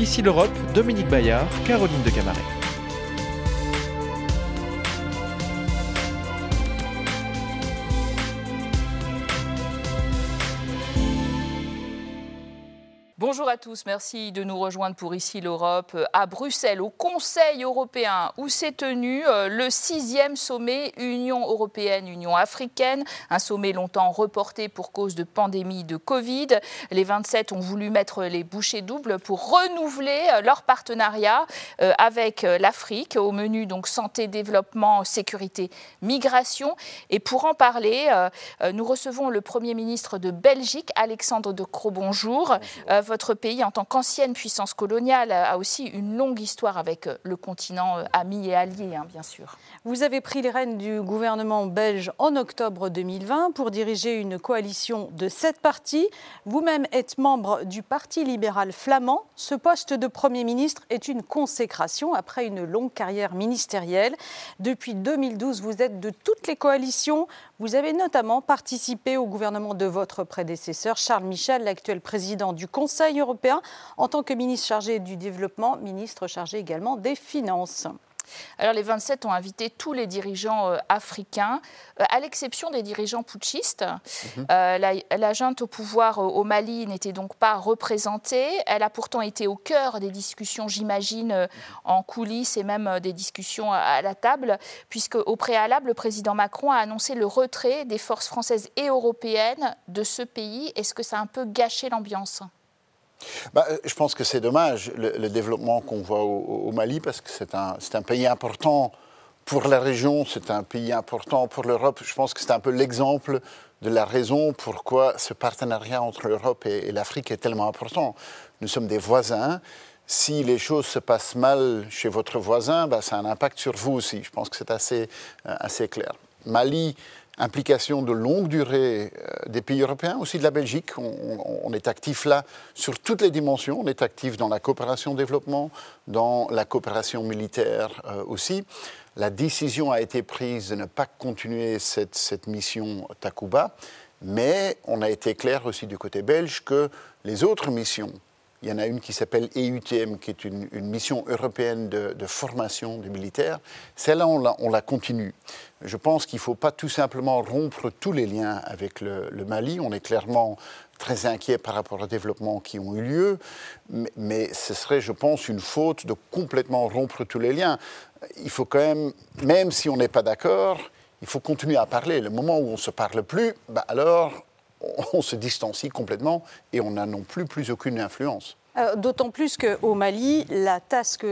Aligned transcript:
Ici 0.00 0.22
l'Europe, 0.22 0.50
Dominique 0.72 1.08
Bayard, 1.08 1.46
Caroline 1.66 2.02
de 2.02 2.08
Camaret. 2.08 2.59
À 13.50 13.56
tous, 13.56 13.84
merci 13.84 14.30
de 14.30 14.44
nous 14.44 14.56
rejoindre 14.56 14.94
pour 14.94 15.12
ici 15.12 15.40
l'Europe 15.40 15.96
à 16.12 16.26
Bruxelles, 16.26 16.80
au 16.80 16.88
Conseil 16.88 17.64
européen, 17.64 18.30
où 18.36 18.48
s'est 18.48 18.70
tenu 18.70 19.26
euh, 19.26 19.48
le 19.48 19.70
sixième 19.70 20.36
sommet 20.36 20.92
Union 20.98 21.40
européenne-Union 21.40 22.36
africaine, 22.36 23.02
un 23.28 23.40
sommet 23.40 23.72
longtemps 23.72 24.12
reporté 24.12 24.68
pour 24.68 24.92
cause 24.92 25.16
de 25.16 25.24
pandémie 25.24 25.82
de 25.82 25.96
Covid. 25.96 26.46
Les 26.92 27.02
27 27.02 27.50
ont 27.50 27.58
voulu 27.58 27.90
mettre 27.90 28.22
les 28.22 28.44
bouchées 28.44 28.82
doubles 28.82 29.18
pour 29.18 29.50
renouveler 29.50 30.28
euh, 30.32 30.42
leur 30.42 30.62
partenariat 30.62 31.44
euh, 31.80 31.92
avec 31.98 32.42
l'Afrique, 32.42 33.16
au 33.16 33.32
menu 33.32 33.66
donc 33.66 33.88
santé, 33.88 34.28
développement, 34.28 35.02
sécurité, 35.02 35.70
migration. 36.02 36.76
Et 37.08 37.18
pour 37.18 37.46
en 37.46 37.54
parler, 37.54 38.10
nous 38.72 38.84
recevons 38.84 39.28
le 39.28 39.40
Premier 39.40 39.74
ministre 39.74 40.18
de 40.18 40.30
Belgique, 40.30 40.90
Alexandre 40.94 41.52
de 41.52 41.64
Croo. 41.64 41.90
Bonjour 41.90 42.56
votre 43.02 43.34
pays, 43.40 43.64
en 43.64 43.70
tant 43.70 43.84
qu'ancienne 43.84 44.34
puissance 44.34 44.74
coloniale, 44.74 45.32
a 45.32 45.56
aussi 45.58 45.86
une 45.86 46.16
longue 46.16 46.40
histoire 46.40 46.78
avec 46.78 47.06
euh, 47.06 47.16
le 47.22 47.36
continent 47.36 47.98
euh, 47.98 48.04
ami 48.12 48.48
et 48.48 48.54
allié, 48.54 48.94
hein, 48.94 49.06
bien 49.08 49.22
sûr. 49.22 49.56
Vous 49.84 50.02
avez 50.02 50.20
pris 50.20 50.42
les 50.42 50.50
rênes 50.50 50.78
du 50.78 51.00
gouvernement 51.00 51.66
belge 51.66 52.12
en 52.18 52.36
octobre 52.36 52.88
2020 52.90 53.52
pour 53.52 53.70
diriger 53.70 54.16
une 54.16 54.38
coalition 54.38 55.08
de 55.12 55.28
sept 55.28 55.60
partis. 55.60 56.08
Vous-même 56.44 56.86
êtes 56.92 57.18
membre 57.18 57.64
du 57.64 57.82
Parti 57.82 58.24
libéral 58.24 58.72
flamand. 58.72 59.22
Ce 59.36 59.54
poste 59.54 59.94
de 59.94 60.06
Premier 60.06 60.44
ministre 60.44 60.82
est 60.90 61.08
une 61.08 61.22
consécration 61.22 62.14
après 62.14 62.46
une 62.46 62.64
longue 62.64 62.92
carrière 62.92 63.34
ministérielle. 63.34 64.14
Depuis 64.58 64.94
2012, 64.94 65.62
vous 65.62 65.82
êtes 65.82 66.00
de 66.00 66.10
toutes 66.10 66.46
les 66.46 66.56
coalitions. 66.56 67.26
Vous 67.58 67.74
avez 67.74 67.92
notamment 67.92 68.40
participé 68.42 69.16
au 69.16 69.26
gouvernement 69.26 69.74
de 69.74 69.86
votre 69.86 70.24
prédécesseur, 70.24 70.96
Charles 70.96 71.24
Michel, 71.24 71.64
l'actuel 71.64 72.00
président 72.00 72.52
du 72.52 72.68
Conseil 72.68 73.18
européen, 73.18 73.29
en 73.96 74.08
tant 74.08 74.22
que 74.22 74.34
ministre 74.34 74.66
chargé 74.66 74.98
du 74.98 75.16
développement, 75.16 75.76
ministre 75.76 76.26
chargé 76.26 76.58
également 76.58 76.96
des 76.96 77.14
Finances. 77.14 77.86
Alors 78.58 78.72
les 78.72 78.82
27 78.82 79.24
ont 79.26 79.32
invité 79.32 79.70
tous 79.70 79.92
les 79.92 80.06
dirigeants 80.06 80.70
euh, 80.70 80.78
africains, 80.88 81.60
euh, 82.00 82.04
à 82.10 82.20
l'exception 82.20 82.70
des 82.70 82.82
dirigeants 82.82 83.22
putschistes. 83.22 83.84
Mhm. 84.36 84.46
Euh, 84.50 84.78
la, 85.10 85.32
junte 85.32 85.62
au 85.62 85.66
pouvoir 85.66 86.18
au 86.18 86.44
Mali 86.44 86.86
n'était 86.86 87.12
donc 87.12 87.36
pas 87.36 87.54
représentée. 87.54 88.46
Elle 88.66 88.82
a 88.82 88.90
pourtant 88.90 89.20
été 89.20 89.46
au 89.46 89.56
cœur 89.56 90.00
des 90.00 90.10
discussions, 90.10 90.68
j'imagine, 90.68 91.48
en 91.84 92.02
coulisses 92.02 92.56
et 92.56 92.64
même 92.64 92.98
des 93.00 93.12
discussions 93.12 93.72
à 93.72 94.02
la 94.02 94.14
table, 94.14 94.58
puisque 94.88 95.14
au 95.14 95.36
préalable, 95.36 95.88
le 95.88 95.94
président 95.94 96.34
Macron 96.34 96.70
a 96.70 96.76
annoncé 96.76 97.14
le 97.14 97.26
retrait 97.26 97.84
des 97.84 97.98
forces 97.98 98.26
françaises 98.26 98.70
et 98.76 98.88
européennes 98.88 99.76
de 99.88 100.02
ce 100.02 100.22
pays. 100.22 100.72
Est-ce 100.74 100.94
que 100.94 101.02
ça 101.02 101.18
a 101.18 101.20
un 101.20 101.26
peu 101.26 101.44
gâché 101.44 101.88
l'ambiance? 101.88 102.42
Bah, 103.52 103.66
euh, 103.70 103.78
je 103.84 103.94
pense 103.94 104.14
que 104.14 104.24
c'est 104.24 104.40
dommage 104.40 104.92
le, 104.96 105.28
développement 105.28 105.80
qu'on 105.80 106.02
voit 106.02 106.22
au, 106.22 106.72
Mali 106.72 107.00
parce 107.00 107.20
que 107.20 107.30
c'est 107.30 107.54
un, 107.54 107.76
un, 107.94 108.02
pays 108.02 108.26
important 108.26 108.92
pour 109.44 109.66
la 109.68 109.80
région, 109.80 110.24
c'est 110.24 110.50
un 110.50 110.62
pays 110.62 110.92
important 110.92 111.48
pour 111.48 111.64
l'Europe. 111.64 112.00
Je 112.04 112.14
pense 112.14 112.34
que 112.34 112.40
c'est 112.40 112.52
un 112.52 112.60
peu 112.60 112.70
l'exemple 112.70 113.40
de 113.82 113.90
la 113.90 114.04
raison 114.04 114.52
pourquoi 114.52 115.14
ce 115.18 115.34
partenariat 115.34 116.02
entre 116.02 116.28
l'Europe 116.28 116.66
et, 116.66 116.92
l'Afrique 116.92 117.30
est 117.30 117.38
tellement 117.38 117.68
important. 117.68 118.14
Nous 118.60 118.68
sommes 118.68 118.86
des 118.86 118.98
voisins. 118.98 119.60
Si 120.06 120.42
les 120.42 120.58
choses 120.58 120.86
se 120.86 120.98
passent 120.98 121.36
mal 121.36 121.86
chez 121.88 122.08
votre 122.08 122.38
voisin, 122.38 122.88
bah, 122.88 123.00
ça 123.00 123.16
a 123.16 123.20
un 123.20 123.24
impact 123.24 123.58
sur 123.58 123.76
vous 123.76 123.92
aussi. 123.92 124.22
Je 124.24 124.30
pense 124.30 124.48
que 124.48 124.56
c'est 124.56 124.70
assez, 124.70 125.08
euh, 125.46 125.54
assez 125.60 125.88
clair. 125.88 126.14
Mali, 126.46 126.96
implication 127.38 128.02
de 128.02 128.12
longue 128.12 128.48
durée 128.48 129.12
euh, 129.16 129.48
des 129.48 129.62
pays 129.62 129.80
européens, 129.80 130.18
aussi 130.18 130.38
de 130.38 130.42
la 130.42 130.50
Belgique. 130.50 130.90
On, 130.98 131.72
est 131.72 131.88
actif 131.88 132.24
là 132.24 132.44
sur 132.74 132.98
toutes 132.98 133.22
les 133.22 133.30
dimensions. 133.30 133.80
On 133.80 133.86
est 133.86 134.02
actif 134.02 134.36
dans 134.36 134.48
la 134.48 134.60
coopération 134.60 135.14
développement, 135.14 135.70
dans 136.08 136.48
la 136.50 136.64
coopération 136.64 137.22
militaire 137.22 138.02
euh, 138.06 138.24
aussi. 138.26 138.64
La 139.16 139.30
décision 139.30 139.92
a 139.92 140.00
été 140.00 140.22
prise 140.22 140.70
de 140.70 140.74
ne 140.74 140.84
pas 140.86 141.06
continuer 141.06 141.78
cette, 141.78 142.14
cette 142.14 142.46
mission 142.46 143.08
Takuba, 143.20 143.76
mais 144.22 144.78
on 144.84 145.02
a 145.02 145.10
été 145.10 145.34
clair 145.34 145.66
aussi 145.66 145.86
du 145.86 145.98
côté 145.98 146.22
belge 146.22 146.62
que 146.64 146.90
les 147.24 147.44
autres 147.44 147.70
missions 147.70 148.12
il 148.62 148.68
y 148.68 148.72
en 148.72 148.78
a 148.78 148.86
une 148.86 149.00
qui 149.00 149.14
s'appelle 149.14 149.48
EUTM, 149.56 150.18
qui 150.18 150.30
est 150.30 150.44
une, 150.44 150.68
mission 150.82 151.24
européenne 151.26 151.88
de, 151.88 152.26
formation 152.26 152.98
des 152.98 153.08
militaires. 153.08 153.58
Celle-là, 153.96 154.26
on 154.28 154.68
la, 154.68 154.82
continue. 154.82 155.34
Je 155.80 155.96
pense 155.96 156.26
qu'il 156.26 156.36
ne 156.36 156.42
faut 156.42 156.54
pas 156.54 156.70
tout 156.70 156.90
simplement 156.90 157.40
rompre 157.40 157.90
tous 157.90 158.12
les 158.12 158.26
liens 158.26 158.60
avec 158.64 159.00
le, 159.00 159.30
Mali. 159.46 159.80
On 159.80 159.92
est 159.92 160.00
clairement 160.00 160.58
très 160.98 161.24
inquiet 161.24 161.56
par 161.56 161.74
rapport 161.74 162.02
aux 162.02 162.06
développements 162.06 162.60
qui 162.60 162.78
ont 162.78 162.94
eu 162.94 163.02
lieu, 163.02 163.38
mais, 163.88 164.12
mais, 164.16 164.52
ce 164.52 164.74
serait, 164.74 165.00
je 165.00 165.12
pense, 165.12 165.48
une 165.48 165.60
faute 165.60 166.04
de 166.06 166.14
complètement 166.30 166.86
rompre 166.88 167.24
tous 167.24 167.38
les 167.38 167.54
liens. 167.54 167.78
Il 168.42 168.50
faut 168.50 168.66
quand 168.66 168.78
même, 168.78 169.12
même 169.42 169.70
si 169.70 169.88
on 169.88 169.96
n'est 169.96 170.08
pas 170.08 170.22
d'accord, 170.22 170.78
il 171.22 171.28
faut 171.28 171.40
continuer 171.40 171.76
à 171.76 171.86
parler. 171.86 172.20
Le 172.20 172.28
moment 172.28 172.58
où 172.58 172.68
on 172.68 172.72
ne 172.72 172.76
se 172.76 172.90
parle 172.90 173.22
plus, 173.22 173.54
bah 173.70 173.84
alors 173.88 174.44
on 175.12 175.22
se 175.22 175.36
distancie 175.36 175.88
complètement 175.88 176.42
et 176.72 176.80
on 176.80 176.92
n'a 176.92 177.06
non 177.06 177.22
plus, 177.22 177.70
aucune 177.70 178.00
influence. 178.00 178.56
Euh, 178.76 178.94
d'autant 178.94 179.30
plus 179.30 179.56
qu'au 179.56 179.94
Mali, 179.94 180.44
la 180.48 180.78
task 180.78 181.26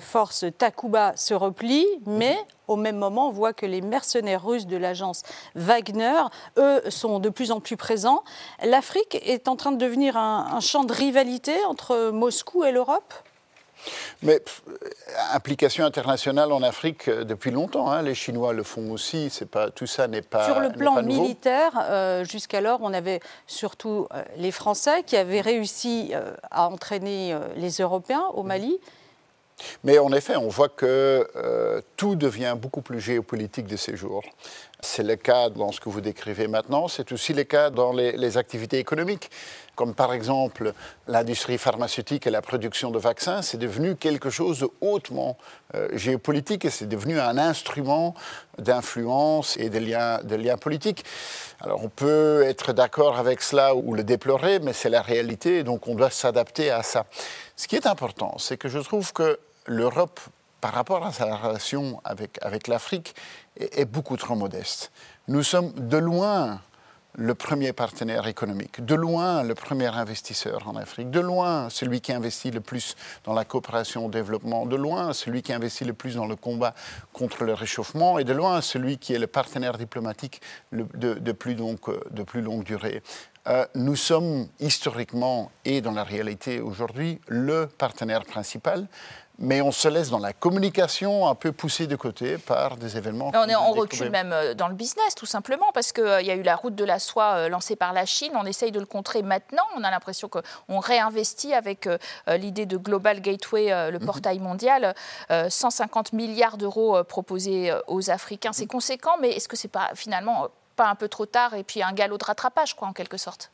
force 0.00 0.44
Takuba 0.58 1.14
se 1.16 1.32
replie, 1.32 1.86
mais 2.06 2.36
au 2.68 2.76
même 2.76 2.96
moment, 2.96 3.28
on 3.28 3.32
voit 3.32 3.54
que 3.54 3.64
les 3.64 3.80
mercenaires 3.80 4.44
russes 4.44 4.66
de 4.66 4.76
l'agence 4.76 5.22
Wagner, 5.54 6.20
eux, 6.58 6.82
sont 6.90 7.18
de 7.18 7.30
plus 7.30 7.50
en 7.50 7.60
plus 7.60 7.76
présents. 7.76 8.24
L'Afrique 8.62 9.18
est 9.26 9.48
en 9.48 9.56
train 9.56 9.72
de 9.72 9.78
devenir 9.78 10.16
un 10.16 10.60
champ 10.60 10.84
de 10.84 10.92
rivalité 10.92 11.54
entre 11.64 12.10
Moscou 12.10 12.64
et 12.64 12.72
l'Europe? 12.72 13.14
Mais 14.22 14.42
implication 15.32 15.84
internationale 15.84 16.52
en 16.52 16.62
Afrique 16.62 17.08
euh, 17.08 17.24
depuis 17.24 17.50
longtemps. 17.50 17.90
Hein. 17.90 18.02
les 18.02 18.14
Chinois 18.14 18.52
le 18.52 18.62
font 18.62 18.90
aussi. 18.90 19.30
C'est 19.30 19.50
pas 19.50 19.70
tout 19.70 19.86
ça 19.86 20.08
n'est 20.08 20.22
pas. 20.22 20.44
Sur 20.44 20.60
le 20.60 20.70
plan 20.70 21.02
militaire, 21.02 21.72
euh, 21.82 22.24
jusqu'alors, 22.24 22.80
on 22.82 22.92
avait 22.92 23.20
surtout 23.46 24.06
euh, 24.12 24.22
les 24.36 24.50
Français 24.50 25.02
qui 25.04 25.16
avaient 25.16 25.40
réussi 25.40 26.12
à 26.50 26.68
entraîner 26.68 27.36
les 27.56 27.80
Européens 27.80 28.24
au 28.34 28.42
Mali. 28.42 28.78
Mais 29.84 29.98
en 29.98 30.12
effet, 30.12 30.36
on 30.36 30.48
voit 30.48 30.68
que 30.68 31.28
tout 31.96 32.16
devient 32.16 32.56
beaucoup 32.58 32.82
plus 32.82 33.00
géopolitique 33.00 33.66
de 33.66 33.76
ces 33.76 33.96
jours. 33.96 34.24
C'est 34.84 35.04
le 35.04 35.14
cas 35.14 35.48
dans 35.48 35.70
ce 35.70 35.80
que 35.80 35.88
vous 35.88 36.00
décrivez 36.00 36.48
maintenant, 36.48 36.88
c'est 36.88 37.12
aussi 37.12 37.32
le 37.32 37.44
cas 37.44 37.70
dans 37.70 37.92
les, 37.92 38.36
activités 38.36 38.80
économiques, 38.80 39.30
comme 39.76 39.94
par 39.94 40.12
exemple 40.12 40.72
l'industrie 41.06 41.56
pharmaceutique 41.56 42.26
et 42.26 42.30
la 42.30 42.42
production 42.42 42.90
de 42.90 42.98
vaccins, 42.98 43.42
c'est 43.42 43.58
devenu 43.58 43.94
quelque 43.94 44.28
chose 44.28 44.58
de 44.58 44.68
hautement 44.80 45.38
euh, 45.76 45.88
géopolitique 45.96 46.64
et 46.64 46.70
c'est 46.70 46.88
devenu 46.88 47.20
un 47.20 47.38
instrument 47.38 48.16
d'influence 48.58 49.56
et 49.56 49.70
de 49.70 49.78
liens, 49.78 50.18
de 50.24 50.34
liens 50.34 50.56
politiques. 50.56 51.04
Alors 51.60 51.84
on 51.84 51.88
peut 51.88 52.42
être 52.42 52.72
d'accord 52.72 53.18
avec 53.18 53.40
cela 53.40 53.76
ou 53.76 53.94
le 53.94 54.02
déplorer, 54.02 54.58
mais 54.58 54.72
c'est 54.72 54.90
la 54.90 55.00
réalité, 55.00 55.62
donc 55.62 55.86
on 55.86 55.94
doit 55.94 56.10
s'adapter 56.10 56.72
à 56.72 56.82
ça. 56.82 57.06
Ce 57.56 57.68
qui 57.68 57.76
est 57.76 57.86
important, 57.86 58.36
c'est 58.38 58.56
que 58.56 58.68
je 58.68 58.78
trouve 58.78 59.12
que 59.12 59.38
l'Europe 59.66 60.20
par 60.62 60.72
rapport 60.74 61.04
à 61.04 61.12
sa 61.12 61.36
relation 61.36 62.00
avec, 62.04 62.38
avec 62.40 62.68
l'Afrique, 62.68 63.16
est, 63.58 63.84
beaucoup 63.84 64.16
trop 64.16 64.36
modeste. 64.36 64.92
Nous 65.26 65.42
sommes 65.42 65.72
de 65.72 65.96
loin 65.96 66.60
le 67.14 67.34
premier 67.34 67.72
partenaire 67.72 68.26
économique, 68.26 68.84
de 68.84 68.94
loin 68.94 69.42
le 69.42 69.54
premier 69.54 69.88
investisseur 69.88 70.66
en 70.66 70.76
Afrique, 70.76 71.10
de 71.10 71.20
loin 71.20 71.68
celui 71.68 72.00
qui 72.00 72.12
investit 72.12 72.50
le 72.50 72.60
plus 72.60 72.96
dans 73.24 73.34
la 73.34 73.44
coopération 73.44 74.06
au 74.06 74.10
développement, 74.10 74.64
de 74.66 74.76
loin 74.76 75.12
celui 75.12 75.42
qui 75.42 75.52
investit 75.52 75.84
le 75.84 75.92
plus 75.92 76.16
dans 76.16 76.26
le 76.26 76.36
combat 76.36 76.74
contre 77.12 77.44
le 77.44 77.52
réchauffement. 77.52 78.18
Et 78.18 78.24
de 78.24 78.32
loin 78.32 78.60
celui 78.60 78.98
qui 78.98 79.12
est 79.12 79.18
le 79.18 79.26
partenaire 79.26 79.76
diplomatique 79.76 80.40
de, 80.72 81.32
plus, 81.32 81.54
donc, 81.54 81.90
de 82.10 82.22
plus 82.22 82.40
longue 82.40 82.64
durée. 82.64 83.02
Euh, 83.48 83.66
nous 83.74 83.96
sommes 83.96 84.46
historiquement 84.60 85.50
et 85.64 85.80
dans 85.80 85.90
la 85.90 86.04
réalité 86.04 86.60
aujourd'hui 86.60 87.20
le 87.26 87.66
partenaire 87.66 88.24
principal 88.24 88.86
mais 89.42 89.60
on 89.60 89.72
se 89.72 89.88
laisse 89.88 90.08
dans 90.08 90.20
la 90.20 90.32
communication 90.32 91.26
un 91.26 91.34
peu 91.34 91.50
poussée 91.50 91.88
de 91.88 91.96
côté 91.96 92.38
par 92.38 92.76
des 92.76 92.96
événements. 92.96 93.32
On, 93.34 93.48
est, 93.48 93.56
on 93.56 93.72
recule 93.72 94.08
même 94.08 94.32
euh, 94.32 94.54
dans 94.54 94.68
le 94.68 94.74
business, 94.74 95.16
tout 95.16 95.26
simplement, 95.26 95.66
parce 95.74 95.92
qu'il 95.92 96.04
euh, 96.04 96.22
y 96.22 96.30
a 96.30 96.36
eu 96.36 96.42
la 96.42 96.54
route 96.54 96.76
de 96.76 96.84
la 96.84 97.00
soie 97.00 97.34
euh, 97.34 97.48
lancée 97.48 97.74
par 97.74 97.92
la 97.92 98.06
Chine. 98.06 98.30
On 98.36 98.46
essaye 98.46 98.70
de 98.70 98.78
le 98.78 98.86
contrer 98.86 99.22
maintenant. 99.22 99.64
On 99.76 99.82
a 99.82 99.90
l'impression 99.90 100.28
qu'on 100.28 100.78
réinvestit 100.78 101.52
avec 101.54 101.88
l'idée 102.28 102.66
de 102.66 102.76
Global 102.76 103.20
Gateway, 103.20 103.90
le 103.90 103.98
mhm. 103.98 104.06
portail 104.06 104.38
mondial, 104.38 104.94
150 105.30 106.12
milliards 106.12 106.56
d'euros 106.56 107.02
proposés 107.02 107.72
aux 107.88 108.10
Africains. 108.10 108.52
C'est 108.52 108.66
conséquent, 108.66 109.16
mais 109.20 109.30
est-ce 109.30 109.48
que 109.48 109.56
c'est 109.56 109.68
pas 109.68 109.90
finalement 109.94 110.48
pas 110.76 110.88
un 110.88 110.94
peu 110.94 111.08
trop 111.08 111.26
tard 111.26 111.54
et 111.54 111.64
puis 111.64 111.82
un 111.82 111.92
galop 111.92 112.18
de 112.18 112.24
rattrapage, 112.24 112.74
quoi, 112.74 112.88
en 112.88 112.92
quelque 112.92 113.16
sorte 113.16 113.50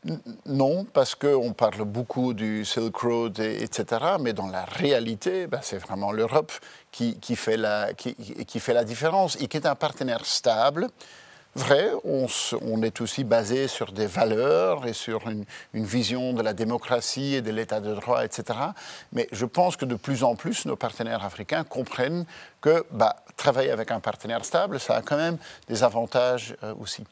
Non, 0.46 0.84
parce 0.84 1.14
qu'on 1.14 1.52
parle 1.52 1.84
beaucoup 1.84 2.34
du 2.34 2.64
Silk 2.64 2.96
Road, 2.96 3.38
etc. 3.38 3.84
Mais 4.20 4.32
dans 4.32 4.48
la 4.48 4.64
réalité, 4.64 5.46
ben, 5.46 5.60
c'est 5.62 5.78
vraiment 5.78 6.12
l'Europe 6.12 6.52
qui, 6.90 7.18
qui, 7.20 7.36
qui, 8.46 8.60
fait 8.60 8.72
la 8.74 8.84
différence 8.84 9.36
et 9.40 9.48
qui 9.48 9.56
est 9.56 9.66
un 9.66 9.74
partenaire 9.74 10.24
stable 10.24 10.88
vrai, 11.58 11.90
on, 12.04 12.82
est 12.82 13.00
aussi 13.00 13.24
basé 13.24 13.68
sur 13.68 13.92
des 13.92 14.06
valeurs 14.06 14.86
et 14.86 14.92
sur 14.92 15.28
une, 15.28 15.44
vision 15.74 16.32
de 16.32 16.42
la 16.42 16.52
démocratie 16.52 17.34
et 17.34 17.42
de 17.42 17.50
l'état 17.50 17.80
de 17.80 17.94
droit, 17.94 18.24
etc. 18.24 18.58
Mais 19.12 19.28
je 19.32 19.44
pense 19.44 19.76
que 19.76 19.84
de 19.84 19.94
plus 19.94 20.24
en 20.24 20.36
plus, 20.36 20.64
nos 20.66 20.76
partenaires 20.76 21.24
africains 21.24 21.64
comprennent 21.64 22.24
que 22.60 22.84
bah, 22.90 23.16
travailler 23.36 23.70
avec 23.70 23.90
un 23.90 24.00
partenaire 24.00 24.44
stable, 24.44 24.80
ça 24.80 24.96
a 24.96 25.02
quand 25.02 25.16
même 25.16 25.38
des 25.68 25.82
avantages 25.82 26.56
euh, 26.62 26.74
aussi. 26.80 27.04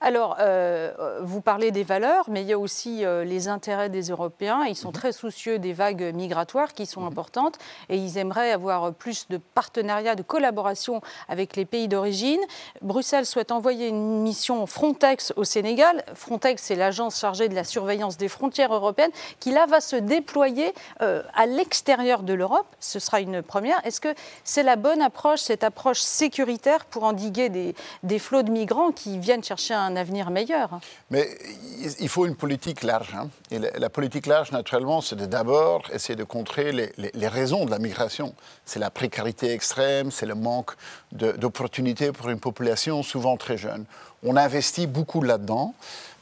Alors, 0.00 0.36
euh, 0.40 1.18
vous 1.22 1.40
parlez 1.40 1.70
des 1.70 1.82
valeurs, 1.82 2.26
mais 2.28 2.42
il 2.42 2.48
y 2.48 2.52
a 2.52 2.58
aussi 2.58 3.04
euh, 3.04 3.24
les 3.24 3.48
intérêts 3.48 3.88
des 3.88 4.10
Européens. 4.10 4.64
Ils 4.68 4.76
sont 4.76 4.88
mhm. 4.88 4.94
très 4.94 5.12
soucieux 5.12 5.58
des 5.58 5.72
vagues 5.72 6.14
migratoires 6.14 6.72
qui 6.72 6.86
sont 6.86 7.00
mhm. 7.00 7.08
importantes 7.08 7.58
et 7.88 7.96
ils 7.96 8.16
aimeraient 8.18 8.52
avoir 8.52 8.92
plus 8.92 9.26
de 9.28 9.38
partenariat, 9.38 10.14
de 10.14 10.22
collaboration 10.22 11.00
avec 11.28 11.56
les 11.56 11.64
pays 11.64 11.88
d'origine. 11.88 12.40
Bruxelles 12.82 13.26
souhaite 13.26 13.50
envoyer 13.50 13.88
une 13.88 14.22
mission 14.22 14.66
Frontex 14.66 15.32
au 15.36 15.44
Sénégal. 15.44 16.04
Frontex, 16.14 16.62
c'est 16.62 16.76
l'agence 16.76 17.18
chargée 17.18 17.48
de 17.48 17.54
la 17.54 17.64
surveillance 17.64 18.16
des 18.16 18.28
frontières 18.28 18.72
européennes 18.72 19.10
qui, 19.40 19.50
là, 19.50 19.66
va 19.66 19.80
se 19.80 19.96
déployer 19.96 20.72
euh, 21.02 21.22
à 21.34 21.46
l'extérieur 21.46 22.22
de 22.22 22.34
l'Europe. 22.34 22.66
Ce 22.80 22.98
sera 22.98 23.20
une 23.20 23.42
première. 23.42 23.84
Est-ce 23.84 24.00
que 24.00 24.14
c'est 24.44 24.62
la 24.62 24.76
bonne 24.76 25.02
approche, 25.02 25.40
cette 25.40 25.64
approche 25.64 26.00
sécuritaire 26.00 26.84
pour 26.84 27.04
endiguer 27.04 27.48
des, 27.48 27.74
des 28.02 28.18
flots 28.18 28.42
de 28.42 28.50
migrants 28.50 28.92
qui 28.92 29.18
viennent 29.18 29.42
chercher 29.42 29.67
un 29.74 29.96
avenir 29.96 30.30
meilleur. 30.30 30.80
Mais 31.10 31.28
il 32.00 32.08
faut 32.08 32.26
une 32.26 32.36
politique 32.36 32.82
large. 32.82 33.14
Hein. 33.14 33.28
Et 33.50 33.58
la, 33.58 33.90
politique 33.90 34.26
large, 34.26 34.52
naturellement, 34.52 35.00
c'est 35.00 35.16
d'abord 35.16 35.82
essayer 35.92 36.16
de 36.16 36.24
contrer 36.24 36.72
les, 36.72 37.28
raisons 37.28 37.64
de 37.64 37.70
la 37.70 37.78
migration. 37.78 38.34
C'est 38.64 38.78
la 38.78 38.90
précarité 38.90 39.52
extrême, 39.52 40.10
c'est 40.10 40.26
le 40.26 40.34
manque 40.34 40.72
d'opportunités 41.12 42.12
pour 42.12 42.28
une 42.28 42.40
population 42.40 43.02
souvent 43.02 43.36
très 43.36 43.58
jeune. 43.58 43.84
On 44.22 44.36
investit 44.36 44.86
beaucoup 44.86 45.22
là-dedans, 45.22 45.74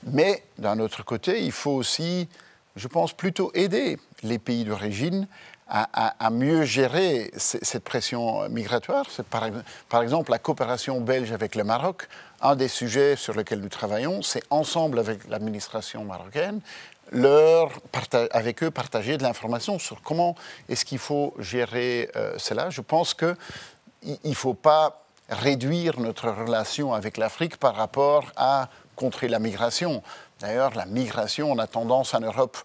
mais 0.04 0.42
d'un 0.58 0.78
autre 0.78 1.04
côté, 1.04 1.42
il 1.42 1.52
faut 1.52 1.72
aussi, 1.72 2.28
je 2.76 2.88
pense, 2.88 3.12
plutôt 3.12 3.50
aider 3.54 3.98
les 4.22 4.38
pays 4.38 4.64
d'origine 4.64 5.26
à, 5.68 6.30
mieux 6.30 6.64
gérer 6.64 7.30
cette 7.36 7.82
pression 7.82 8.48
migratoire. 8.48 9.06
Par, 9.88 10.02
exemple, 10.02 10.30
la 10.30 10.38
coopération 10.38 11.00
belge 11.00 11.32
avec 11.32 11.54
le 11.54 11.64
Maroc, 11.64 12.08
un 12.40 12.54
des 12.54 12.68
sujets 12.68 13.16
sur 13.16 13.34
lesquels 13.34 13.60
nous 13.60 13.68
travaillons, 13.68 14.22
c'est 14.22 14.42
ensemble 14.50 14.98
avec 14.98 15.26
l'administration 15.28 16.04
marocaine, 16.04 16.60
avec 18.30 18.62
eux 18.62 18.70
partager 18.70 19.16
de 19.16 19.22
l'information 19.22 19.78
sur 19.78 20.02
comment 20.02 20.36
est-ce 20.68 20.84
qu'il 20.84 20.98
faut 20.98 21.34
gérer 21.38 22.10
euh, 22.14 22.34
cela. 22.38 22.70
Je 22.70 22.80
pense 22.80 23.14
qu'il 23.14 23.36
ne 24.24 24.34
faut 24.34 24.54
pas 24.54 25.02
réduire 25.28 25.98
notre 25.98 26.30
relation 26.30 26.94
avec 26.94 27.16
l'Afrique 27.16 27.56
par 27.56 27.74
rapport 27.74 28.30
à 28.36 28.68
contrer 28.94 29.26
la 29.28 29.40
migration. 29.40 30.02
D'ailleurs, 30.40 30.74
la 30.74 30.86
migration, 30.86 31.50
on 31.50 31.58
a 31.58 31.66
tendance 31.66 32.14
en 32.14 32.20
Europe 32.20 32.56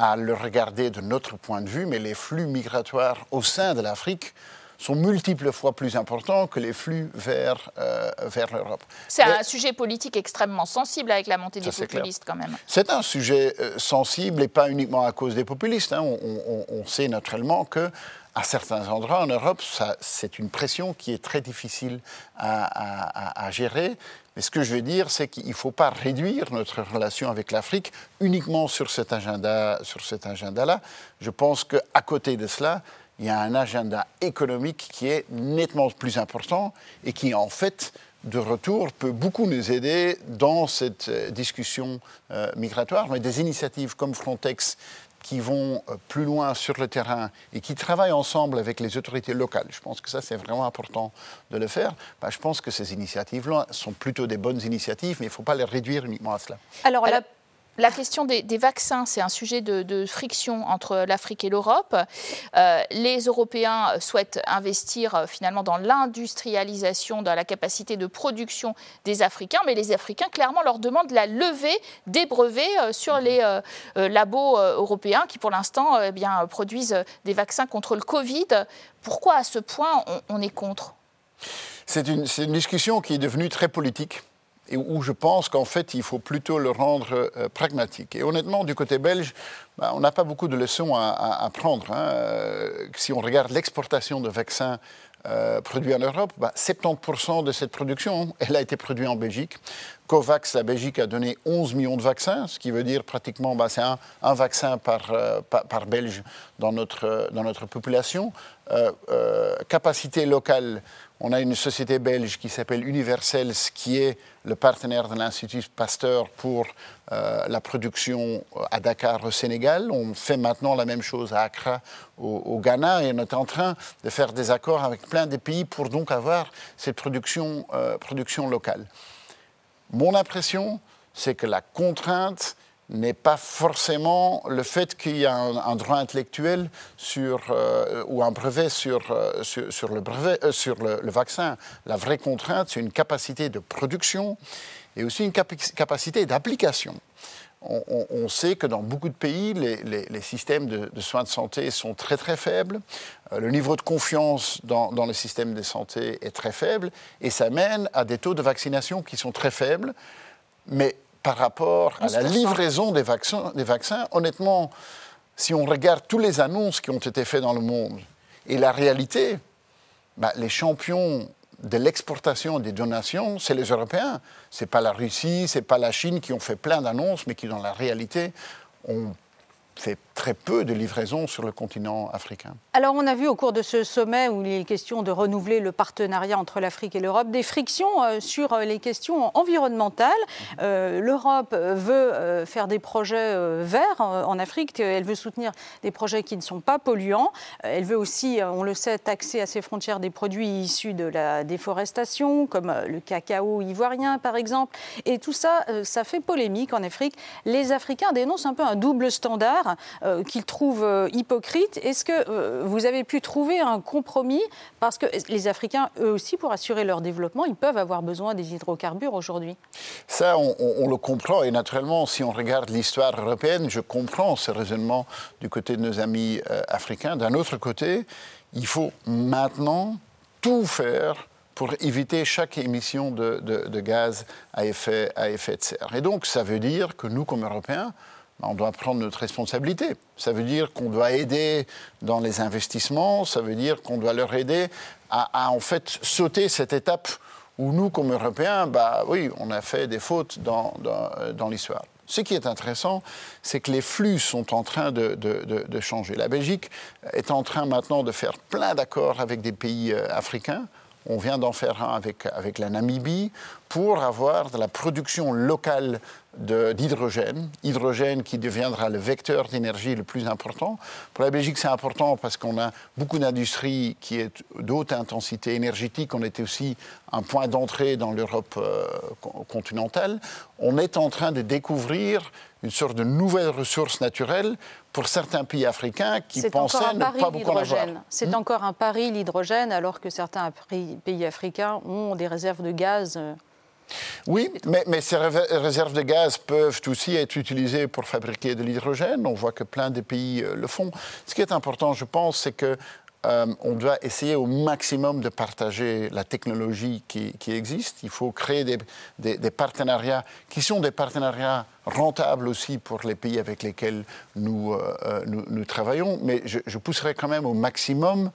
à 0.00 0.16
le 0.16 0.32
regarder 0.32 0.88
de 0.88 1.02
notre 1.02 1.36
point 1.36 1.60
de 1.60 1.68
vue, 1.68 1.84
mais 1.84 1.98
les 1.98 2.14
flux 2.14 2.46
migratoires 2.46 3.26
au 3.30 3.42
sein 3.42 3.74
de 3.74 3.82
l'Afrique 3.82 4.32
sont 4.78 4.94
multiples 4.94 5.52
fois 5.52 5.76
plus 5.76 5.94
importants 5.94 6.46
que 6.46 6.58
les 6.58 6.72
flux 6.72 7.10
vers, 7.12 7.70
euh, 7.76 8.10
vers 8.22 8.50
l'Europe. 8.50 8.82
C'est 9.08 9.22
un 9.22 9.42
sujet 9.42 9.74
politique 9.74 10.16
extrêmement 10.16 10.64
sensible 10.64 11.10
avec 11.10 11.26
la 11.26 11.36
montée 11.36 11.60
des 11.60 11.70
populistes 11.70 12.22
quand 12.26 12.34
même. 12.34 12.56
C'est 12.66 12.88
un 12.88 13.02
sujet 13.02 13.54
euh, 13.60 13.74
sensible 13.76 14.42
et 14.42 14.48
pas 14.48 14.70
uniquement 14.70 15.04
à 15.04 15.12
cause 15.12 15.34
des 15.34 15.44
populistes. 15.44 15.92
Hein. 15.92 16.02
On, 16.02 16.86
sait 16.86 17.08
naturellement 17.08 17.66
que 17.66 17.90
à 18.34 18.42
certains 18.42 18.88
endroits 18.88 19.20
en 19.20 19.26
Europe, 19.26 19.62
c'est 20.00 20.38
une 20.38 20.48
pression 20.48 20.94
qui 20.94 21.12
est 21.12 21.22
très 21.22 21.42
difficile 21.42 22.00
à, 22.38 23.44
à 23.46 23.50
gérer. 23.50 23.98
Mais 24.36 24.42
ce 24.42 24.50
que 24.50 24.62
je 24.62 24.74
veux 24.74 24.82
dire, 24.82 25.10
c'est 25.10 25.28
qu'il 25.28 25.48
ne 25.48 25.52
faut 25.52 25.72
pas 25.72 25.90
réduire 25.90 26.52
notre 26.52 26.82
relation 26.82 27.30
avec 27.30 27.50
l'Afrique 27.50 27.92
uniquement 28.20 28.68
sur 28.68 28.90
cet 28.90 29.12
agenda, 29.12 29.80
agenda-là. 30.24 30.80
Je 31.20 31.30
pense 31.30 31.64
qu'à 31.64 32.02
côté 32.04 32.36
de 32.36 32.46
cela, 32.46 32.82
il 33.18 33.26
y 33.26 33.28
a 33.28 33.40
un 33.40 33.54
agenda 33.54 34.06
économique 34.20 34.88
qui 34.92 35.08
est 35.08 35.26
nettement 35.30 35.90
plus 35.90 36.16
important 36.16 36.72
et 37.04 37.12
qui, 37.12 37.34
en 37.34 37.48
fait, 37.48 37.92
de 38.24 38.38
retour, 38.38 38.92
peut 38.92 39.12
beaucoup 39.12 39.46
nous 39.46 39.72
aider 39.72 40.18
dans 40.28 40.66
cette 40.66 41.08
euh, 41.08 41.30
discussion 41.30 42.00
euh, 42.30 42.50
migratoire. 42.56 43.08
Mais 43.08 43.20
des 43.20 43.40
initiatives 43.40 43.96
comme 43.96 44.14
Frontex 44.14 44.76
qui 45.22 45.40
vont 45.40 45.82
euh, 45.88 45.96
plus 46.08 46.24
loin 46.24 46.54
sur 46.54 46.78
le 46.78 46.88
terrain 46.88 47.30
et 47.52 47.60
qui 47.60 47.74
travaillent 47.74 48.12
ensemble 48.12 48.58
avec 48.58 48.80
les 48.80 48.96
autorités 48.96 49.34
locales, 49.34 49.66
je 49.70 49.80
pense 49.80 50.00
que 50.00 50.10
ça 50.10 50.20
c'est 50.20 50.36
vraiment 50.36 50.64
important 50.66 51.12
de 51.50 51.58
le 51.58 51.66
faire, 51.66 51.94
bah, 52.20 52.28
je 52.30 52.38
pense 52.38 52.60
que 52.60 52.70
ces 52.70 52.92
initiatives-là 52.92 53.66
sont 53.70 53.92
plutôt 53.92 54.26
des 54.26 54.36
bonnes 54.36 54.60
initiatives, 54.62 55.16
mais 55.20 55.26
il 55.26 55.30
ne 55.30 55.34
faut 55.34 55.42
pas 55.42 55.54
les 55.54 55.64
réduire 55.64 56.04
uniquement 56.04 56.32
à 56.34 56.38
cela. 56.38 56.58
Alors, 56.84 57.06
la 57.06 57.22
la 57.80 57.90
question 57.90 58.24
des, 58.24 58.58
vaccins, 58.58 59.06
c'est 59.06 59.20
un 59.20 59.28
sujet 59.28 59.60
de, 59.60 60.04
friction 60.06 60.64
entre 60.66 61.04
l'Afrique 61.08 61.44
et 61.44 61.48
l'Europe. 61.48 61.96
Euh, 62.56 62.82
les 62.90 63.20
Européens 63.24 63.98
souhaitent 64.00 64.40
investir 64.46 65.14
euh, 65.14 65.26
finalement 65.26 65.62
dans 65.62 65.76
l'industrialisation, 65.76 67.22
dans 67.22 67.34
la 67.34 67.44
capacité 67.44 67.96
de 67.96 68.06
production 68.06 68.74
des 69.04 69.22
Africains, 69.22 69.60
mais 69.66 69.74
les 69.74 69.92
Africains 69.92 70.28
clairement 70.30 70.62
leur 70.62 70.78
demandent 70.78 71.10
la 71.10 71.26
levée 71.26 71.76
des 72.06 72.26
brevets 72.26 72.78
euh, 72.80 72.92
sur 72.92 73.18
les 73.18 73.40
labos 73.96 74.58
européens 74.58 75.24
qui 75.28 75.38
pour 75.38 75.50
l'instant 75.50 75.98
eh 76.00 76.12
produisent 76.48 76.96
des 77.24 77.32
vaccins 77.32 77.66
contre 77.66 77.94
le 77.94 78.02
Covid. 78.02 78.46
Pourquoi 79.02 79.36
à 79.36 79.44
ce 79.44 79.58
point 79.58 80.04
on, 80.28 80.40
est 80.42 80.50
contre? 80.50 80.94
C'est 81.86 82.06
une 82.08 82.52
discussion 82.52 83.00
qui 83.00 83.14
est 83.14 83.18
devenue 83.18 83.48
très 83.48 83.68
politique 83.68 84.22
et 84.70 84.76
où 84.76 85.02
je 85.02 85.12
pense 85.12 85.48
qu'en 85.48 85.64
fait, 85.64 85.94
il 85.94 86.02
faut 86.02 86.20
plutôt 86.20 86.58
le 86.58 86.70
rendre 86.70 87.30
euh, 87.36 87.48
pragmatique. 87.48 88.14
Et 88.14 88.22
honnêtement, 88.22 88.64
du 88.64 88.74
côté 88.74 88.98
belge, 88.98 89.34
bah, 89.76 89.92
on 89.94 90.00
n'a 90.00 90.12
pas 90.12 90.24
beaucoup 90.24 90.48
de 90.48 90.56
leçons 90.56 90.94
à, 90.94 91.50
prendre. 91.52 91.90
Hein. 91.90 92.08
Euh, 92.12 92.86
si 92.96 93.12
on 93.12 93.20
regarde 93.20 93.50
l'exportation 93.50 94.20
de 94.20 94.28
vaccins 94.28 94.78
euh, 95.26 95.60
produits 95.60 95.94
en 95.94 95.98
Europe, 95.98 96.32
70% 96.40 97.36
bah, 97.36 97.42
de 97.42 97.52
cette 97.52 97.72
production, 97.72 98.34
elle 98.38 98.56
a 98.56 98.60
été 98.60 98.76
produite 98.76 99.08
en 99.08 99.16
Belgique. 99.16 99.58
COVAX, 100.06 100.54
la 100.54 100.62
Belgique 100.62 100.98
a 100.98 101.06
donné 101.06 101.36
11 101.44 101.74
millions 101.74 101.96
de 101.96 102.02
vaccins, 102.02 102.46
ce 102.46 102.58
qui 102.58 102.70
veut 102.70 102.84
dire 102.84 103.04
pratiquement, 103.04 103.54
bah, 103.54 103.68
c'est 103.68 103.82
un, 103.82 104.34
vaccin 104.34 104.78
par, 104.78 105.12
Belge 105.86 106.22
dans 106.58 106.72
notre 106.72 107.66
population. 107.66 108.32
capacité 109.68 110.26
locale, 110.26 110.82
on 111.20 111.32
a 111.32 111.40
une 111.40 111.54
société 111.54 111.98
belge 111.98 112.38
qui 112.38 112.48
s'appelle 112.48 112.86
Universels, 112.86 113.52
qui 113.74 113.98
est 113.98 114.18
le 114.44 114.56
partenaire 114.56 115.06
de 115.08 115.16
l'Institut 115.18 115.62
Pasteur 115.76 116.30
pour 116.30 116.66
euh, 117.12 117.44
la 117.46 117.60
production 117.60 118.42
à 118.70 118.80
Dakar 118.80 119.22
au 119.24 119.30
Sénégal. 119.30 119.90
On 119.90 120.14
fait 120.14 120.38
maintenant 120.38 120.74
la 120.74 120.86
même 120.86 121.02
chose 121.02 121.34
à 121.34 121.42
Accra 121.42 121.82
au, 122.16 122.58
Ghana 122.58 123.02
et 123.04 123.12
on 123.14 123.18
est 123.18 123.34
en 123.34 123.44
train 123.44 123.76
de 124.02 124.08
faire 124.08 124.32
des 124.32 124.50
accords 124.50 124.82
avec 124.82 125.02
plein 125.02 125.26
de 125.26 125.36
pays 125.36 125.66
pour 125.66 125.90
donc 125.90 126.10
avoir 126.10 126.50
cette 126.78 126.96
production, 126.96 127.66
euh, 127.74 127.98
production 127.98 128.48
locale. 128.48 128.86
Mon 129.92 130.14
impression, 130.14 130.80
c'est 131.12 131.34
que 131.34 131.46
la 131.46 131.60
contrainte 131.60 132.56
n'est 132.90 133.14
pas 133.14 133.36
forcément 133.36 134.42
le 134.48 134.62
fait 134.62 134.96
qu'il 134.96 135.16
y 135.16 135.26
a 135.26 135.34
un, 135.34 135.76
droit 135.76 135.96
intellectuel 135.96 136.70
sur, 136.96 137.40
euh, 137.50 138.04
ou 138.08 138.22
un 138.22 138.32
brevet 138.32 138.68
sur, 138.68 139.10
euh, 139.10 139.42
sur, 139.42 139.94
le, 139.94 140.00
brevet, 140.00 140.38
euh, 140.44 140.52
sur 140.52 140.76
le, 140.76 141.10
vaccin. 141.10 141.56
La 141.86 141.96
vraie 141.96 142.18
contrainte, 142.18 142.68
c'est 142.70 142.80
une 142.80 142.92
capacité 142.92 143.48
de 143.48 143.60
production 143.60 144.36
et 144.96 145.04
aussi 145.04 145.24
une 145.24 145.32
capacité 145.32 146.26
d'application. 146.26 146.94
On, 147.62 148.26
sait 148.28 148.56
que 148.56 148.66
dans 148.66 148.82
beaucoup 148.82 149.10
de 149.10 149.14
pays, 149.14 149.52
les, 149.52 150.20
systèmes 150.22 150.64
de, 150.64 150.90
soins 150.98 151.24
de 151.24 151.28
santé 151.28 151.70
sont 151.70 151.92
très 151.92 152.16
très 152.16 152.38
faibles. 152.38 152.80
le 153.36 153.50
niveau 153.50 153.76
de 153.76 153.82
confiance 153.82 154.60
dans, 154.64 154.90
dans 154.92 155.04
le 155.04 155.12
système 155.12 155.52
de 155.52 155.60
santé 155.60 156.18
est 156.22 156.30
très 156.30 156.52
faible 156.52 156.90
et 157.20 157.28
ça 157.28 157.50
mène 157.50 157.90
à 157.92 158.06
des 158.06 158.16
taux 158.16 158.32
de 158.32 158.40
vaccination 158.40 159.02
qui 159.02 159.18
sont 159.18 159.30
très 159.30 159.50
faibles. 159.50 159.92
Mais 160.68 160.96
par 161.22 161.36
rapport 161.36 161.94
à 162.00 162.08
la 162.08 162.22
livraison 162.22 162.92
des 162.92 163.02
vaccins, 163.02 163.52
des 163.54 163.64
vaccins, 163.64 164.08
honnêtement, 164.12 164.70
si 165.36 165.54
on 165.54 165.64
regarde 165.64 166.02
toutes 166.08 166.22
les 166.22 166.40
annonces 166.40 166.80
qui 166.80 166.90
ont 166.90 166.98
été 166.98 167.24
faites 167.24 167.42
dans 167.42 167.52
le 167.52 167.60
monde 167.60 168.00
et 168.46 168.58
la 168.58 168.72
réalité, 168.72 169.38
bah, 170.16 170.32
les 170.36 170.48
champions 170.48 171.28
de 171.62 171.76
l'exportation 171.76 172.58
des 172.58 172.72
donations, 172.72 173.38
c'est 173.38 173.54
les 173.54 173.64
Européens. 173.64 174.20
Ce 174.50 174.64
n'est 174.64 174.68
pas 174.68 174.80
la 174.80 174.92
Russie, 174.92 175.46
ce 175.46 175.58
n'est 175.58 175.62
pas 175.62 175.78
la 175.78 175.92
Chine 175.92 176.20
qui 176.20 176.32
ont 176.32 176.40
fait 176.40 176.56
plein 176.56 176.80
d'annonces, 176.80 177.26
mais 177.26 177.34
qui, 177.34 177.46
dans 177.46 177.60
la 177.60 177.72
réalité, 177.72 178.32
ont 178.88 179.14
fait 179.80 179.98
très 180.14 180.34
peu 180.34 180.64
de 180.66 180.74
livraisons 180.74 181.26
sur 181.26 181.42
le 181.42 181.50
continent 181.50 182.10
africain. 182.12 182.54
Alors 182.74 182.94
on 182.94 183.06
a 183.06 183.14
vu 183.14 183.26
au 183.26 183.34
cours 183.34 183.54
de 183.54 183.62
ce 183.62 183.84
sommet 183.84 184.28
où 184.28 184.42
il 184.42 184.52
est 184.52 184.64
question 184.64 185.02
de 185.02 185.10
renouveler 185.10 185.60
le 185.60 185.72
partenariat 185.72 186.38
entre 186.38 186.60
l'Afrique 186.60 186.94
et 186.94 187.00
l'Europe 187.00 187.30
des 187.30 187.42
frictions 187.42 188.02
euh, 188.02 188.20
sur 188.20 188.52
euh, 188.52 188.64
les 188.64 188.78
questions 188.78 189.30
environnementales. 189.32 190.10
Euh, 190.60 191.00
L'Europe 191.00 191.54
veut 191.54 192.44
faire 192.44 192.68
des 192.68 192.78
projets 192.78 193.34
verts 193.62 194.00
en 194.00 194.38
Afrique, 194.38 194.78
elle 194.80 195.04
veut 195.04 195.14
soutenir 195.14 195.52
des 195.82 195.90
projets 195.90 196.22
qui 196.22 196.36
ne 196.36 196.42
sont 196.42 196.60
pas 196.60 196.78
polluants. 196.78 197.32
Elle 197.60 197.84
veut 197.84 197.96
aussi, 197.96 198.40
on 198.42 198.62
le 198.62 198.74
sait, 198.74 198.98
taxer 198.98 199.40
à 199.40 199.46
ses 199.46 199.62
frontières 199.62 200.00
des 200.00 200.10
produits 200.10 200.48
issus 200.48 200.92
de 200.92 201.04
la 201.04 201.44
déforestation, 201.44 202.46
comme 202.46 202.74
le 202.86 203.00
cacao 203.00 203.62
ivoirien 203.62 204.18
par 204.18 204.36
exemple. 204.36 204.76
Et 205.06 205.18
tout 205.18 205.32
ça, 205.32 205.64
ça 205.84 206.04
fait 206.04 206.20
polémique 206.20 206.74
en 206.74 206.82
Afrique. 206.82 207.16
Les 207.44 207.72
Africains 207.72 208.12
dénoncent 208.12 208.46
un 208.46 208.54
peu 208.54 208.64
un 208.64 208.76
double 208.76 209.10
standard 209.10 209.69
euh, 210.02 210.22
qu'ils 210.22 210.44
trouvent 210.44 210.84
euh, 210.84 211.08
hypocrite. 211.12 211.78
Est-ce 211.82 212.04
que 212.04 212.28
euh, 212.28 212.62
vous 212.64 212.86
avez 212.86 213.04
pu 213.04 213.20
trouver 213.20 213.60
un 213.60 213.80
compromis? 213.80 214.42
Parce 214.78 214.98
que 214.98 215.06
les 215.28 215.48
Africains, 215.48 215.90
eux 216.00 216.10
aussi, 216.10 216.36
pour 216.36 216.52
assurer 216.52 216.84
leur 216.84 217.00
développement, 217.00 217.44
ils 217.44 217.54
peuvent 217.54 217.76
avoir 217.76 218.02
besoin 218.02 218.34
des 218.34 218.54
hydrocarbures 218.54 219.14
aujourd'hui. 219.14 219.56
Ça, 220.06 220.38
on, 220.38 220.88
le 220.88 220.96
comprend. 220.96 221.42
Et 221.42 221.50
naturellement, 221.50 222.06
si 222.06 222.24
on 222.24 222.30
regarde 222.30 222.70
l'histoire 222.70 223.18
européenne, 223.20 223.70
je 223.70 223.80
comprends 223.80 224.36
ce 224.36 224.50
raisonnement 224.50 225.06
du 225.40 225.48
côté 225.48 225.76
de 225.76 225.82
nos 225.82 226.00
amis 226.00 226.40
africains. 226.68 227.16
D'un 227.16 227.34
autre 227.34 227.56
côté, 227.56 228.06
il 228.52 228.66
faut 228.66 228.92
maintenant 229.06 229.96
tout 230.40 230.66
faire 230.66 231.28
pour 231.60 231.74
éviter 231.80 232.24
chaque 232.24 232.56
émission 232.56 233.10
de, 233.10 233.80
gaz 233.80 234.24
à 234.54 234.64
effet 234.64 235.12
de 235.16 235.62
serre. 235.62 235.94
Et 235.94 236.00
donc, 236.00 236.24
ça 236.24 236.42
veut 236.42 236.58
dire 236.58 236.96
que 236.96 237.06
nous, 237.06 237.26
comme 237.26 237.44
Européens, 237.44 237.92
on 238.42 238.54
doit 238.54 238.72
prendre 238.72 239.00
notre 239.00 239.18
responsabilité. 239.18 239.96
Ça 240.16 240.32
veut 240.32 240.42
dire 240.42 240.72
qu'on 240.72 240.90
doit 240.90 241.12
aider 241.12 241.66
dans 242.02 242.20
les 242.20 242.40
investissements, 242.40 243.24
ça 243.24 243.40
veut 243.40 243.54
dire 243.54 243.82
qu'on 243.82 243.98
doit 243.98 244.12
leur 244.12 244.34
aider 244.34 244.68
à, 245.10 245.50
en 245.50 245.60
fait 245.60 245.98
sauter 246.02 246.48
cette 246.48 246.72
étape 246.72 247.08
où 247.58 247.72
nous, 247.72 247.90
comme 247.90 248.12
Européens, 248.12 248.66
bah 248.66 249.04
oui, 249.06 249.30
on 249.36 249.50
a 249.50 249.60
fait 249.60 249.86
des 249.86 249.98
fautes 249.98 250.38
dans, 250.38 250.74
dans, 251.34 251.48
l'histoire. 251.48 251.84
Ce 252.06 252.22
qui 252.22 252.34
est 252.34 252.46
intéressant, 252.46 253.02
c'est 253.42 253.60
que 253.60 253.70
les 253.70 253.82
flux 253.82 254.18
sont 254.18 254.54
en 254.54 254.62
train 254.62 254.92
de, 254.92 255.14
de, 255.14 255.80
changer. 255.80 256.14
La 256.14 256.28
Belgique 256.28 256.70
est 257.12 257.30
en 257.30 257.42
train 257.42 257.66
maintenant 257.66 258.02
de 258.02 258.12
faire 258.12 258.38
plein 258.48 258.74
d'accords 258.74 259.20
avec 259.20 259.42
des 259.42 259.52
pays 259.52 259.92
euh, 259.92 260.06
africains. 260.10 260.66
On 261.06 261.16
vient 261.16 261.38
d'en 261.38 261.52
faire 261.52 261.82
un 261.82 261.94
avec, 261.94 262.58
la 262.58 262.70
Namibie 262.70 263.32
pour 263.68 264.02
avoir 264.02 264.50
de 264.50 264.58
la 264.58 264.68
production 264.68 265.32
locale 265.32 266.00
d'hydrogène, 266.36 267.48
hydrogène 267.62 268.22
qui 268.22 268.38
deviendra 268.38 268.88
le 268.88 268.98
vecteur 268.98 269.48
d'énergie 269.48 269.94
le 269.94 270.04
plus 270.04 270.28
important. 270.28 270.78
Pour 271.14 271.24
la 271.24 271.30
Belgique, 271.30 271.58
c'est 271.58 271.68
important 271.68 272.16
parce 272.16 272.36
qu'on 272.36 272.58
a 272.58 272.72
beaucoup 272.96 273.18
d'industries 273.18 273.96
qui 274.00 274.20
est 274.20 274.44
d'haute 274.58 274.92
intensité 274.92 275.54
énergétique. 275.54 276.14
On 276.14 276.22
était 276.22 276.42
aussi 276.42 276.76
un 277.10 277.22
point 277.22 277.48
d'entrée 277.48 277.96
dans 277.96 278.12
l'Europe 278.12 278.54
euh, 278.58 278.86
continentale. 279.48 280.20
On 280.58 280.78
est 280.78 280.96
en 280.96 281.10
train 281.10 281.32
de 281.32 281.42
découvrir 281.42 282.30
une 282.62 282.70
sorte 282.70 282.96
de 282.96 283.04
nouvelle 283.04 283.48
ressource 283.48 284.00
naturelle 284.00 284.56
pour 284.92 285.08
certains 285.08 285.44
pays 285.44 285.66
africains 285.66 286.20
qui 286.20 286.42
pensaient 286.50 286.94
ne 286.94 286.98
pas 286.98 287.30
beaucoup 287.30 287.50
en 287.50 287.56
avoir. 287.56 287.86
C'est 288.08 288.26
hmm? 288.26 288.34
encore 288.34 288.64
un 288.64 288.72
pari 288.72 289.10
l'hydrogène 289.10 289.72
alors 289.72 290.00
que 290.00 290.10
certains 290.10 290.50
pays 291.04 291.24
africains 291.24 291.80
ont 291.84 292.14
des 292.16 292.26
réserves 292.26 292.62
de 292.62 292.72
gaz 292.72 293.14
euh, 293.16 293.34
oui, 294.26 294.50
mais, 294.86 295.00
ces 295.00 295.16
réserves 295.16 295.92
de 295.92 296.02
gaz 296.02 296.38
peuvent 296.38 296.80
aussi 296.86 297.16
être 297.16 297.36
utilisées 297.36 297.88
pour 297.88 298.04
fabriquer 298.04 298.54
de 298.54 298.62
l'hydrogène. 298.62 299.26
On 299.26 299.34
voit 299.34 299.52
que 299.52 299.64
plein 299.64 299.90
de 299.90 300.00
pays 300.00 300.42
euh, 300.42 300.54
le 300.54 300.66
font. 300.66 300.90
Ce 301.26 301.34
qui 301.34 301.40
est 301.40 301.52
important, 301.52 301.92
je 301.92 302.04
pense, 302.04 302.38
c'est 302.38 302.52
que 302.52 302.76
euh, 303.26 303.46
on 303.60 303.74
doit 303.74 303.98
essayer 304.02 304.34
au 304.34 304.46
maximum 304.46 305.20
de 305.20 305.28
partager 305.28 306.08
la 306.10 306.24
technologie 306.24 307.02
qui, 307.06 307.34
existe. 307.48 308.02
Il 308.02 308.08
faut 308.08 308.32
créer 308.32 308.64
des, 308.64 309.50
partenariats 309.50 310.24
qui 310.48 310.62
sont 310.62 310.80
des 310.80 310.90
partenariats 310.90 311.66
rentables 311.84 312.48
aussi 312.48 312.78
pour 312.78 313.00
les 313.04 313.14
pays 313.14 313.38
avec 313.38 313.62
lesquels 313.62 314.04
nous, 314.36 314.72
euh, 314.72 315.24
nous, 315.26 315.64
travaillons. 315.66 316.18
Mais 316.22 316.40
je, 316.46 316.78
pousserai 316.78 317.14
quand 317.14 317.28
même 317.28 317.44
au 317.44 317.52
maximum 317.52 318.30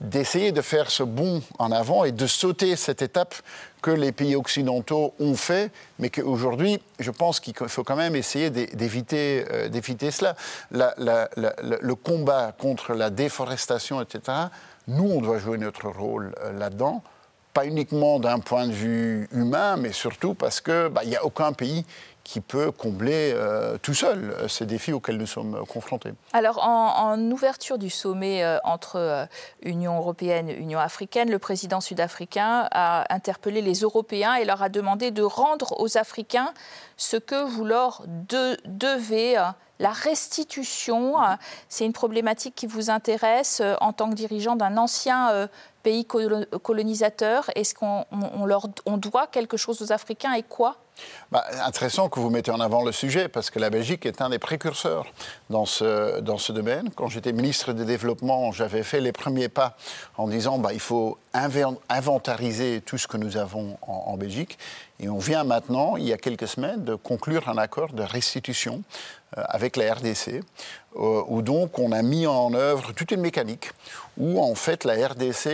d'essayer 0.00 0.52
de 0.52 0.60
faire 0.60 0.90
ce 0.90 1.02
bond 1.02 1.42
en 1.58 1.70
avant 1.70 2.04
et 2.04 2.12
de 2.12 2.26
sauter 2.26 2.76
cette 2.76 3.02
étape 3.02 3.34
que 3.80 3.90
les 3.90 4.12
pays 4.12 4.34
occidentaux 4.34 5.14
ont 5.20 5.36
fait, 5.36 5.70
mais 5.98 6.10
qu'aujourd'hui, 6.10 6.80
je 6.98 7.10
pense 7.10 7.38
qu'il 7.38 7.54
faut 7.54 7.84
quand 7.84 7.96
même 7.96 8.16
essayer 8.16 8.50
d'éviter 8.50 9.44
euh, 9.50 10.10
cela. 10.10 10.34
le 10.70 11.94
combat 11.94 12.52
contre 12.58 12.94
la 12.94 13.10
déforestation, 13.10 14.00
etc., 14.00 14.48
nous, 14.88 15.04
on 15.04 15.20
doit 15.20 15.38
jouer 15.38 15.58
notre 15.58 15.88
rôle 15.88 16.34
euh, 16.42 16.52
là-dedans, 16.58 17.02
pas 17.54 17.66
uniquement 17.66 18.18
d'un 18.18 18.40
point 18.40 18.66
de 18.66 18.72
vue 18.72 19.28
humain, 19.32 19.76
mais 19.76 19.92
surtout 19.92 20.34
parce 20.34 20.60
qu'il 20.60 20.88
bah, 20.90 21.04
n'y 21.04 21.16
a 21.16 21.24
aucun 21.24 21.52
pays 21.52 21.86
qui 22.24 22.40
peut 22.40 22.72
combler 22.72 23.32
euh, 23.34 23.76
tout 23.80 23.92
seul 23.92 24.30
euh, 24.30 24.48
ces 24.48 24.64
défis 24.64 24.92
auxquels 24.92 25.18
nous 25.18 25.26
sommes 25.26 25.56
euh, 25.56 25.64
confrontés. 25.64 26.12
Alors, 26.32 26.66
en, 26.66 27.20
ouverture 27.30 27.78
du 27.78 27.90
sommet 27.90 28.44
entre 28.64 29.28
Union 29.62 29.96
européenne 29.96 30.48
et 30.48 30.54
Union 30.54 30.78
africaine, 30.78 31.30
le 31.30 31.38
président 31.38 31.80
sud-africain 31.80 32.68
a 32.70 33.12
interpellé 33.12 33.60
les 33.60 33.80
Européens 33.80 34.34
et 34.34 34.44
leur 34.44 34.62
a 34.62 34.68
demandé 34.68 35.10
de 35.10 35.22
rendre 35.22 35.80
aux 35.80 35.98
Africains 35.98 36.52
ce 36.96 37.16
que 37.16 37.44
vous 37.44 37.64
leur 37.64 38.04
devez. 38.06 39.36
La 39.78 39.90
restitution, 39.90 41.14
c'est 41.68 41.84
une 41.84 41.92
problématique 41.92 42.54
qui 42.54 42.66
vous 42.66 42.90
intéresse 42.90 43.60
en 43.80 43.92
tant 43.92 44.08
que 44.08 44.14
dirigeant 44.14 44.54
d'un 44.54 44.76
ancien 44.76 45.48
pays 45.82 46.06
colonisateur. 46.06 47.50
Est-ce 47.56 47.74
qu'on 47.74 48.04
on 48.86 48.96
doit 48.96 49.26
quelque 49.26 49.56
chose 49.56 49.82
aux 49.82 49.92
Africains 49.92 50.34
et 50.34 50.44
quoi? 50.44 50.76
Bah, 51.32 51.44
intéressant 51.64 52.08
que 52.08 52.20
vous 52.20 52.30
mettez 52.30 52.50
en 52.50 52.60
avant 52.60 52.84
le 52.84 52.92
sujet, 52.92 53.28
parce 53.28 53.50
que 53.50 53.58
la 53.58 53.70
Belgique 53.70 54.06
est 54.06 54.20
un 54.20 54.30
des 54.30 54.38
précurseurs 54.38 55.06
dans 55.50 55.64
ce, 55.64 56.20
dans 56.20 56.38
ce 56.38 56.52
domaine. 56.52 56.90
Quand 56.94 57.08
j'étais 57.08 57.32
ministre 57.32 57.72
du 57.72 57.84
Développement, 57.84 58.52
j'avais 58.52 58.82
fait 58.82 59.00
les 59.00 59.12
premiers 59.12 59.48
pas 59.48 59.76
en 60.16 60.28
disant 60.28 60.58
bah, 60.58 60.72
il 60.72 60.80
faut 60.80 61.18
inventariser 61.32 62.80
tout 62.80 62.98
ce 62.98 63.08
que 63.08 63.16
nous 63.16 63.36
avons 63.36 63.76
en, 63.82 64.16
Belgique. 64.16 64.58
Et 65.00 65.08
on 65.08 65.18
vient 65.18 65.42
maintenant, 65.42 65.96
il 65.96 66.04
y 66.04 66.12
a 66.12 66.16
quelques 66.16 66.46
semaines, 66.46 66.84
de 66.84 66.94
conclure 66.94 67.48
un 67.48 67.58
accord 67.58 67.92
de 67.92 68.04
restitution 68.04 68.84
euh, 69.23 69.23
avec 69.36 69.76
la 69.76 69.94
RDC, 69.94 70.42
euh, 70.96 71.22
où 71.26 71.42
donc 71.42 71.78
on 71.78 71.92
a 71.92 72.02
mis 72.02 72.26
en 72.26 72.54
œuvre 72.54 72.92
toute 72.92 73.10
une 73.10 73.20
mécanique 73.20 73.72
où 74.16 74.40
en 74.40 74.54
fait 74.54 74.84
la 74.84 74.94
RDC 75.08 75.46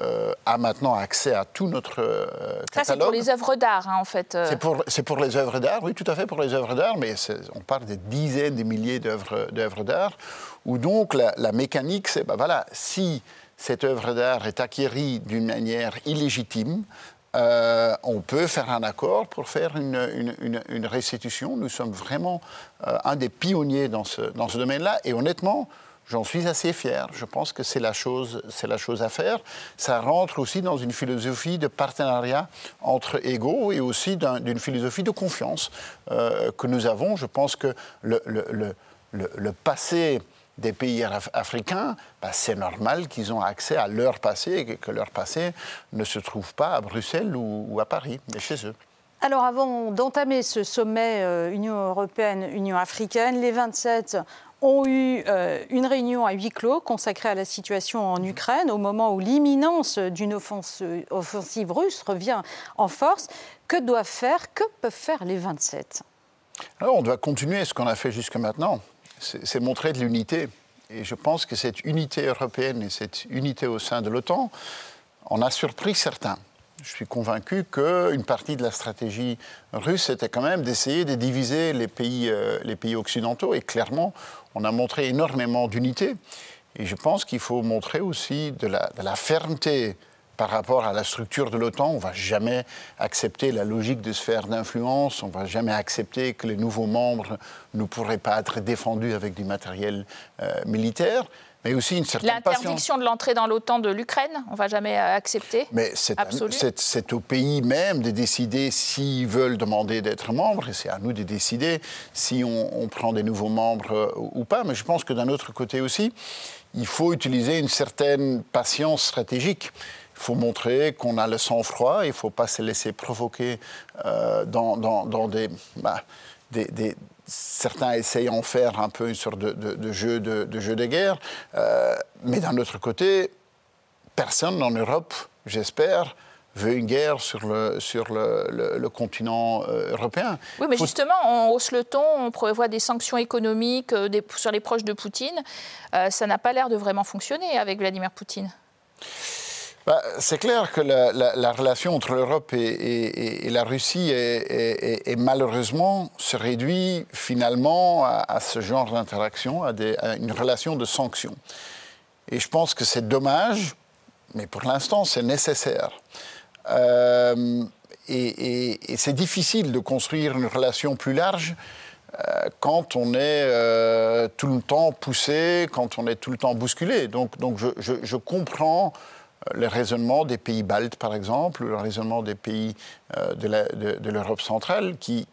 euh, 0.00 0.32
a 0.44 0.58
maintenant 0.58 0.94
accès 0.94 1.32
à 1.32 1.44
tout 1.44 1.68
notre 1.68 1.96
catalogue. 2.70 2.74
Ça 2.74 2.84
c'est 2.84 2.98
pour 2.98 3.12
les 3.12 3.30
œuvres 3.30 3.54
d'art, 3.56 3.88
hein, 3.88 3.96
en 3.98 4.04
fait. 4.04 4.36
C'est 4.44 4.58
pour, 4.58 4.84
pour, 5.06 5.16
les 5.18 5.36
œuvres 5.36 5.58
d'art, 5.58 5.82
oui, 5.82 5.94
tout 5.94 6.04
à 6.06 6.14
fait 6.14 6.26
pour 6.26 6.40
les 6.40 6.52
œuvres 6.52 6.74
d'art, 6.74 6.98
mais 6.98 7.14
on 7.54 7.60
parle 7.60 7.86
de 7.86 7.94
dizaines 7.94 8.56
de 8.56 8.62
milliers 8.62 9.00
d'œuvres 9.00 9.84
d'art, 9.84 10.12
où 10.66 10.76
donc 10.76 11.14
la, 11.14 11.32
la 11.38 11.52
mécanique, 11.52 12.08
c'est, 12.08 12.24
ben 12.24 12.36
voilà, 12.36 12.66
si 12.72 13.22
cette 13.56 13.84
œuvre 13.84 14.14
d'art 14.14 14.46
est 14.46 14.60
acquérie 14.60 15.20
d'une 15.20 15.46
manière 15.46 15.94
illégitime, 16.06 16.84
euh, 17.34 17.96
on 18.02 18.20
peut 18.20 18.46
faire 18.46 18.70
un 18.70 18.82
accord 18.82 19.26
pour 19.26 19.48
faire 19.48 19.76
une, 19.76 20.86
restitution. 20.86 21.56
Nous 21.56 21.68
sommes 21.68 21.92
vraiment 21.92 22.40
euh, 22.86 22.96
un 23.04 23.16
des 23.16 23.28
pionniers 23.28 23.88
dans 23.88 24.04
ce, 24.04 24.22
dans 24.22 24.48
ce 24.48 24.58
domaine-là. 24.58 25.00
Et 25.04 25.12
honnêtement, 25.12 25.68
j'en 26.08 26.22
suis 26.22 26.46
assez 26.46 26.72
fier. 26.72 27.08
Je 27.12 27.24
pense 27.24 27.52
que 27.52 27.62
c'est 27.62 27.80
la, 27.80 27.92
chose, 27.92 28.42
la 28.62 28.76
chose 28.76 29.02
à 29.02 29.08
faire. 29.08 29.38
Ça 29.76 30.00
rentre 30.00 30.38
aussi 30.38 30.62
dans 30.62 30.76
une 30.76 30.92
philosophie 30.92 31.58
de 31.58 31.66
partenariat 31.66 32.48
entre 32.80 33.24
égaux 33.26 33.72
et 33.72 33.80
aussi 33.80 34.16
d'une 34.16 34.58
philosophie 34.58 35.02
de 35.02 35.10
confiance 35.10 35.70
euh, 36.10 36.52
que 36.56 36.66
nous 36.66 36.86
avons. 36.86 37.16
Je 37.16 37.26
pense 37.26 37.56
que 37.56 37.74
le, 38.02 38.22
le, 38.26 38.76
le 39.12 39.52
passé 39.52 40.20
des 40.58 40.72
pays 40.72 41.04
africains, 41.32 41.96
bah, 42.22 42.30
c'est 42.32 42.54
normal 42.54 43.08
qu'ils 43.08 43.32
ont 43.32 43.40
accès 43.40 43.76
à 43.76 43.88
leur 43.88 44.20
passé 44.20 44.52
et 44.68 44.76
que 44.76 44.90
leur 44.90 45.10
passé 45.10 45.52
ne 45.92 46.04
se 46.04 46.18
trouve 46.18 46.54
pas 46.54 46.74
à 46.74 46.80
Bruxelles 46.80 47.34
ou, 47.34 47.80
à 47.80 47.86
Paris, 47.86 48.20
mais 48.32 48.40
chez 48.40 48.66
eux. 48.66 48.74
Alors 49.20 49.44
avant 49.44 49.90
d'entamer 49.90 50.42
ce 50.42 50.64
sommet 50.64 51.22
euh, 51.22 51.50
Union 51.50 51.74
européenne-Union 51.88 52.76
africaine, 52.76 53.40
les 53.40 53.52
27 53.52 54.18
ont 54.60 54.84
eu 54.86 55.24
euh, 55.26 55.64
une 55.70 55.86
réunion 55.86 56.26
à 56.26 56.32
huis 56.32 56.50
clos 56.50 56.80
consacrée 56.80 57.30
à 57.30 57.34
la 57.34 57.44
situation 57.44 58.12
en 58.12 58.22
Ukraine 58.22 58.70
au 58.70 58.78
moment 58.78 59.14
où 59.14 59.20
l'imminence 59.20 59.98
d'une 59.98 60.34
offensive 60.34 61.72
russe 61.72 62.02
revient 62.06 62.42
en 62.76 62.88
force. 62.88 63.28
Que 63.66 63.80
doivent 63.80 64.06
faire, 64.06 64.52
que 64.52 64.64
peuvent 64.82 64.92
faire 64.92 65.24
les 65.24 65.38
27 65.38 66.02
Alors 66.80 66.96
on 66.96 67.02
doit 67.02 67.16
continuer 67.16 67.64
ce 67.64 67.72
qu'on 67.72 67.86
a 67.86 67.94
fait 67.94 68.12
jusque 68.12 68.36
maintenant 68.36 68.80
c'est 69.18 69.60
montrer 69.60 69.92
de 69.92 70.00
l'unité. 70.00 70.48
Et 70.90 71.04
je 71.04 71.14
pense 71.14 71.46
que 71.46 71.56
cette 71.56 71.84
unité 71.84 72.26
européenne 72.26 72.82
et 72.82 72.90
cette 72.90 73.24
unité 73.26 73.66
au 73.66 73.78
sein 73.78 74.02
de 74.02 74.10
l'OTAN, 74.10 74.50
on 75.30 75.40
a 75.42 75.50
surpris 75.50 75.94
certains. 75.94 76.38
Je 76.82 76.90
suis 76.90 77.06
convaincu 77.06 77.64
qu'une 77.64 78.24
partie 78.24 78.56
de 78.56 78.62
la 78.62 78.70
stratégie 78.70 79.38
russe 79.72 80.10
était 80.10 80.28
quand 80.28 80.42
même 80.42 80.62
d'essayer 80.62 81.04
de 81.04 81.14
diviser 81.14 81.72
les 81.72 81.88
pays, 81.88 82.28
euh, 82.28 82.58
les 82.64 82.76
pays 82.76 82.96
occidentaux. 82.96 83.54
Et 83.54 83.62
clairement, 83.62 84.12
on 84.54 84.64
a 84.64 84.72
montré 84.72 85.08
énormément 85.08 85.66
d'unité. 85.68 86.14
Et 86.76 86.84
je 86.84 86.94
pense 86.94 87.24
qu'il 87.24 87.38
faut 87.38 87.62
montrer 87.62 88.00
aussi 88.00 88.52
de 88.52 88.66
la 88.66 89.16
fermeté 89.16 89.96
par 90.36 90.50
rapport 90.50 90.84
à 90.84 90.92
la 90.92 91.04
structure 91.04 91.50
de 91.50 91.58
l'OTAN. 91.58 91.90
On 91.90 91.94
ne 91.94 92.00
va 92.00 92.12
jamais 92.12 92.64
accepter 92.98 93.52
la 93.52 93.64
logique 93.64 94.00
de 94.00 94.12
sphère 94.12 94.46
d'influence, 94.46 95.22
on 95.22 95.28
ne 95.28 95.32
va 95.32 95.44
jamais 95.46 95.72
accepter 95.72 96.34
que 96.34 96.46
les 96.46 96.56
nouveaux 96.56 96.86
membres 96.86 97.38
ne 97.74 97.84
pourraient 97.84 98.18
pas 98.18 98.38
être 98.40 98.60
défendus 98.60 99.14
avec 99.14 99.34
du 99.34 99.44
matériel 99.44 100.06
euh, 100.42 100.52
militaire. 100.66 101.24
Mais 101.64 101.72
aussi 101.72 101.96
une 101.96 102.04
certaine 102.04 102.30
L'interdiction 102.30 102.98
de 102.98 103.04
l'entrée 103.04 103.32
dans 103.32 103.46
l'OTAN 103.46 103.78
de 103.78 103.88
l'Ukraine, 103.88 104.44
on 104.48 104.52
ne 104.52 104.56
va 104.56 104.68
jamais 104.68 104.98
euh, 104.98 105.16
accepter? 105.16 105.66
Mais 105.72 105.92
c'est 105.94 107.12
au 107.14 107.20
pays 107.20 107.62
même 107.62 108.02
de 108.02 108.10
décider 108.10 108.70
s'ils 108.70 109.26
veulent 109.26 109.56
demander 109.56 110.02
d'être 110.02 110.34
membres, 110.34 110.68
et 110.68 110.74
c'est 110.74 110.90
à 110.90 110.98
nous 110.98 111.14
de 111.14 111.22
décider 111.22 111.80
si 112.12 112.44
on, 112.44 112.82
on, 112.82 112.88
prend 112.88 113.14
des 113.14 113.22
nouveaux 113.22 113.48
membres 113.48 113.92
euh, 113.92 114.12
ou 114.34 114.44
pas. 114.44 114.62
Mais 114.64 114.74
je 114.74 114.84
pense 114.84 115.04
que 115.04 115.14
d'un 115.14 115.28
autre 115.28 115.54
côté 115.54 115.80
aussi, 115.80 116.12
il 116.74 116.86
faut 116.86 117.14
utiliser 117.14 117.58
une 117.58 117.68
certaine 117.68 118.42
patience 118.42 119.02
stratégique. 119.02 119.72
Il 120.16 120.22
faut 120.22 120.34
montrer 120.34 120.94
qu'on 120.94 121.18
a 121.18 121.26
le 121.26 121.38
sang-froid, 121.38 122.04
il 122.04 122.08
ne 122.08 122.12
faut 122.12 122.30
pas 122.30 122.46
se 122.46 122.62
laisser 122.62 122.92
provoquer 122.92 123.58
euh, 124.04 124.44
dans, 124.44 124.76
dans, 124.76 125.06
dans, 125.06 125.28
des, 125.28 125.48
bah, 125.76 126.02
des, 126.50 126.66
des 126.66 126.96
certains 127.26 127.92
essayent 127.92 128.28
en 128.28 128.42
faire 128.42 128.78
un 128.78 128.88
peu 128.90 129.08
une 129.08 129.14
sorte 129.14 129.38
de, 129.38 129.52
de, 129.52 129.74
de 129.74 129.92
jeu, 129.92 130.20
de, 130.20 130.44
de, 130.44 130.60
jeu 130.60 130.76
de 130.76 130.84
guerre. 130.86 131.18
Euh, 131.54 131.96
mais 132.22 132.40
d'un 132.40 132.56
autre 132.58 132.78
côté, 132.78 133.30
personne 134.14 134.62
en 134.62 134.70
Europe, 134.70 135.14
j'espère, 135.46 136.14
veut 136.54 136.74
une 136.74 136.86
guerre 136.86 137.20
sur 137.20 137.44
le, 137.46 137.80
sur 137.80 138.12
le, 138.12 138.46
le, 138.50 138.78
le 138.78 138.88
continent 138.88 139.64
euh, 139.64 139.90
européen. 139.90 140.38
Oui, 140.60 140.66
mais 140.70 140.76
Faut... 140.76 140.84
justement, 140.84 141.14
on 141.24 141.48
hausse 141.48 141.72
le 141.72 141.82
ton, 141.82 142.04
on 142.18 142.30
prévoit 142.30 142.68
des 142.68 142.78
sanctions 142.78 143.16
économiques 143.16 143.92
des, 143.92 144.22
sur 144.36 144.52
les 144.52 144.60
proches 144.60 144.84
de 144.84 144.92
Poutine. 144.92 145.42
Euh, 145.94 146.10
ça 146.10 146.26
n'a 146.26 146.38
pas 146.38 146.52
l'air 146.52 146.68
de 146.68 146.76
vraiment 146.76 147.04
fonctionner 147.04 147.58
avec 147.58 147.78
Vladimir 147.78 148.10
Poutine. 148.10 148.52
Bah, 149.86 150.00
c'est 150.18 150.38
clair 150.38 150.72
que 150.72 150.80
la, 150.80 151.12
la, 151.12 151.36
la 151.36 151.52
relation 151.52 151.94
entre 151.94 152.14
l'Europe 152.14 152.54
et, 152.54 153.50
la 153.50 153.64
Russie 153.64 154.10
est, 154.10 155.18
malheureusement 155.18 156.10
se 156.16 156.38
réduit 156.38 157.06
finalement 157.12 158.06
à, 158.06 158.40
ce 158.40 158.62
genre 158.62 158.90
d'interaction, 158.90 159.62
à, 159.62 159.72
une 160.16 160.32
relation 160.32 160.76
de 160.76 160.86
sanctions. 160.86 161.36
Et 162.30 162.40
je 162.40 162.48
pense 162.48 162.72
que 162.72 162.84
c'est 162.86 163.06
dommage, 163.08 163.74
mais 164.34 164.46
pour 164.46 164.64
l'instant 164.64 165.04
c'est 165.04 165.22
nécessaire. 165.22 165.90
Euh, 166.70 167.64
et, 168.08 168.96
c'est 168.96 169.12
difficile 169.12 169.70
de 169.70 169.78
construire 169.80 170.34
une 170.38 170.46
relation 170.46 170.96
plus 170.96 171.12
large 171.12 171.56
euh, 172.14 172.48
quand 172.58 172.96
on 172.96 173.12
est 173.12 173.42
euh, 173.44 174.28
tout 174.34 174.46
le 174.46 174.62
temps 174.62 174.92
poussé, 174.92 175.68
quand 175.70 175.98
on 175.98 176.06
est 176.06 176.16
tout 176.16 176.30
le 176.30 176.38
temps 176.38 176.54
bousculé. 176.54 177.06
Donc, 177.06 177.34
je 177.78 178.16
comprends 178.16 178.94
le 179.52 179.66
raisonnement 179.66 180.24
des 180.24 180.38
pays 180.38 180.62
baltes, 180.62 180.96
par 180.96 181.14
exemple, 181.14 181.64
le 181.64 181.76
raisonnement 181.76 182.22
des 182.22 182.34
pays 182.34 182.74
euh, 183.16 183.34
de 183.34 184.10
l'Europe 184.10 184.40
centrale 184.40 184.96
qui, 184.98 185.26